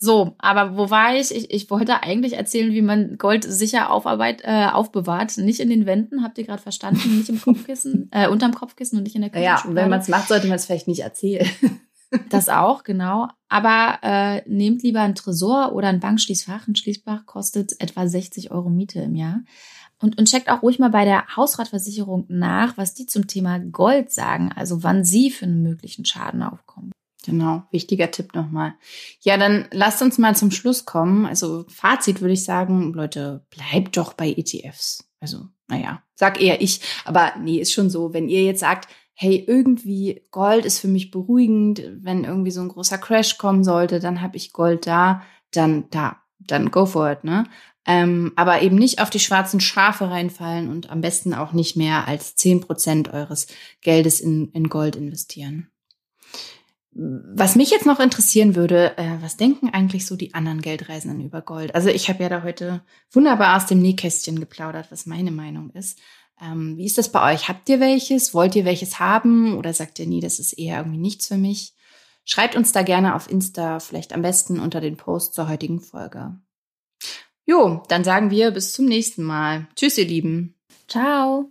So, 0.02 0.34
aber 0.38 0.76
wo 0.76 0.90
war 0.90 1.14
ich? 1.14 1.32
ich? 1.32 1.52
Ich 1.52 1.70
wollte 1.70 2.02
eigentlich 2.02 2.32
erzählen, 2.32 2.72
wie 2.72 2.82
man 2.82 3.18
Gold 3.18 3.44
sicher 3.44 3.92
aufarbeit, 3.92 4.42
äh, 4.42 4.66
aufbewahrt. 4.66 5.38
Nicht 5.38 5.60
in 5.60 5.70
den 5.70 5.86
Wänden, 5.86 6.24
habt 6.24 6.38
ihr 6.38 6.44
gerade 6.44 6.60
verstanden? 6.60 7.18
Nicht 7.18 7.28
im 7.28 7.40
Kopfkissen, 7.40 8.08
äh, 8.10 8.26
unterm 8.26 8.52
Kopfkissen 8.52 8.98
und 8.98 9.04
nicht 9.04 9.14
in 9.14 9.20
der 9.20 9.30
Küche. 9.30 9.44
Ja, 9.44 9.62
und 9.64 9.76
wenn 9.76 9.88
man 9.88 10.00
es 10.00 10.08
macht, 10.08 10.26
sollte 10.26 10.48
man 10.48 10.56
es 10.56 10.66
vielleicht 10.66 10.88
nicht 10.88 11.02
erzählen. 11.02 11.48
Das 12.28 12.50
auch, 12.50 12.84
genau. 12.84 13.28
Aber 13.48 13.98
äh, 14.02 14.42
nehmt 14.46 14.82
lieber 14.82 15.00
ein 15.00 15.14
Tresor 15.14 15.72
oder 15.72 15.88
ein 15.88 16.00
Bankschließfach. 16.00 16.68
Ein 16.68 16.76
Schließfach 16.76 17.24
kostet 17.24 17.80
etwa 17.80 18.06
60 18.06 18.50
Euro 18.50 18.68
Miete 18.68 19.00
im 19.00 19.14
Jahr. 19.14 19.40
Und, 19.98 20.18
und 20.18 20.28
checkt 20.28 20.50
auch 20.50 20.60
ruhig 20.60 20.78
mal 20.78 20.90
bei 20.90 21.06
der 21.06 21.34
Hausratversicherung 21.34 22.26
nach, 22.28 22.76
was 22.76 22.92
die 22.92 23.06
zum 23.06 23.28
Thema 23.28 23.60
Gold 23.60 24.10
sagen, 24.10 24.52
also 24.54 24.82
wann 24.82 25.06
sie 25.06 25.30
für 25.30 25.46
einen 25.46 25.62
möglichen 25.62 26.04
Schaden 26.04 26.42
aufkommen. 26.42 26.92
Genau, 27.24 27.62
wichtiger 27.70 28.10
Tipp 28.10 28.34
nochmal. 28.34 28.74
Ja, 29.20 29.36
dann 29.36 29.66
lasst 29.70 30.02
uns 30.02 30.18
mal 30.18 30.34
zum 30.34 30.50
Schluss 30.50 30.84
kommen. 30.84 31.24
Also 31.24 31.64
Fazit 31.68 32.20
würde 32.20 32.34
ich 32.34 32.44
sagen, 32.44 32.92
Leute, 32.92 33.46
bleibt 33.50 33.96
doch 33.96 34.12
bei 34.12 34.30
ETFs. 34.30 35.08
Also, 35.20 35.46
naja, 35.68 36.02
sag 36.14 36.40
eher 36.40 36.60
ich. 36.60 36.80
Aber 37.04 37.32
nee, 37.40 37.58
ist 37.58 37.72
schon 37.72 37.90
so, 37.90 38.12
wenn 38.12 38.28
ihr 38.28 38.42
jetzt 38.42 38.60
sagt, 38.60 38.88
hey, 39.14 39.44
irgendwie 39.46 40.22
Gold 40.32 40.64
ist 40.64 40.80
für 40.80 40.88
mich 40.88 41.12
beruhigend, 41.12 41.82
wenn 42.00 42.24
irgendwie 42.24 42.50
so 42.50 42.60
ein 42.60 42.68
großer 42.68 42.98
Crash 42.98 43.38
kommen 43.38 43.62
sollte, 43.62 44.00
dann 44.00 44.20
habe 44.20 44.36
ich 44.36 44.52
Gold 44.52 44.86
da, 44.86 45.22
dann 45.52 45.84
da, 45.90 46.16
dann 46.40 46.72
go 46.72 46.86
for 46.86 47.12
it, 47.12 47.22
ne? 47.22 47.44
Ähm, 47.84 48.32
aber 48.36 48.62
eben 48.62 48.76
nicht 48.76 49.00
auf 49.00 49.10
die 49.10 49.18
schwarzen 49.18 49.60
Schafe 49.60 50.08
reinfallen 50.08 50.70
und 50.70 50.90
am 50.90 51.00
besten 51.00 51.34
auch 51.34 51.52
nicht 51.52 51.76
mehr 51.76 52.06
als 52.06 52.36
zehn 52.36 52.60
Prozent 52.60 53.12
eures 53.12 53.48
Geldes 53.80 54.20
in, 54.20 54.50
in 54.52 54.68
Gold 54.68 54.94
investieren. 54.94 55.68
Was 56.94 57.56
mich 57.56 57.70
jetzt 57.70 57.86
noch 57.86 58.00
interessieren 58.00 58.54
würde, 58.54 58.96
äh, 58.98 59.16
was 59.22 59.38
denken 59.38 59.70
eigentlich 59.70 60.04
so 60.04 60.14
die 60.14 60.34
anderen 60.34 60.60
Geldreisenden 60.60 61.24
über 61.24 61.40
Gold? 61.40 61.74
Also 61.74 61.88
ich 61.88 62.10
habe 62.10 62.22
ja 62.22 62.28
da 62.28 62.42
heute 62.42 62.82
wunderbar 63.10 63.56
aus 63.56 63.66
dem 63.66 63.80
Nähkästchen 63.80 64.38
geplaudert, 64.38 64.90
was 64.90 65.06
meine 65.06 65.30
Meinung 65.30 65.70
ist. 65.70 65.98
Ähm, 66.40 66.76
wie 66.76 66.84
ist 66.84 66.98
das 66.98 67.10
bei 67.10 67.32
euch? 67.32 67.48
Habt 67.48 67.68
ihr 67.70 67.80
welches? 67.80 68.34
Wollt 68.34 68.54
ihr 68.56 68.66
welches 68.66 68.98
haben? 68.98 69.56
Oder 69.56 69.72
sagt 69.72 69.98
ihr, 70.00 70.06
nee, 70.06 70.20
das 70.20 70.38
ist 70.38 70.52
eher 70.52 70.78
irgendwie 70.78 70.98
nichts 70.98 71.28
für 71.28 71.38
mich? 71.38 71.74
Schreibt 72.24 72.56
uns 72.56 72.72
da 72.72 72.82
gerne 72.82 73.14
auf 73.14 73.30
Insta, 73.30 73.80
vielleicht 73.80 74.12
am 74.12 74.22
besten 74.22 74.60
unter 74.60 74.80
den 74.80 74.96
Post 74.96 75.34
zur 75.34 75.48
heutigen 75.48 75.80
Folge. 75.80 76.36
Jo, 77.44 77.82
dann 77.88 78.04
sagen 78.04 78.30
wir 78.30 78.50
bis 78.50 78.72
zum 78.72 78.84
nächsten 78.84 79.22
Mal. 79.22 79.66
Tschüss, 79.76 79.98
ihr 79.98 80.06
Lieben. 80.06 80.54
Ciao. 80.88 81.50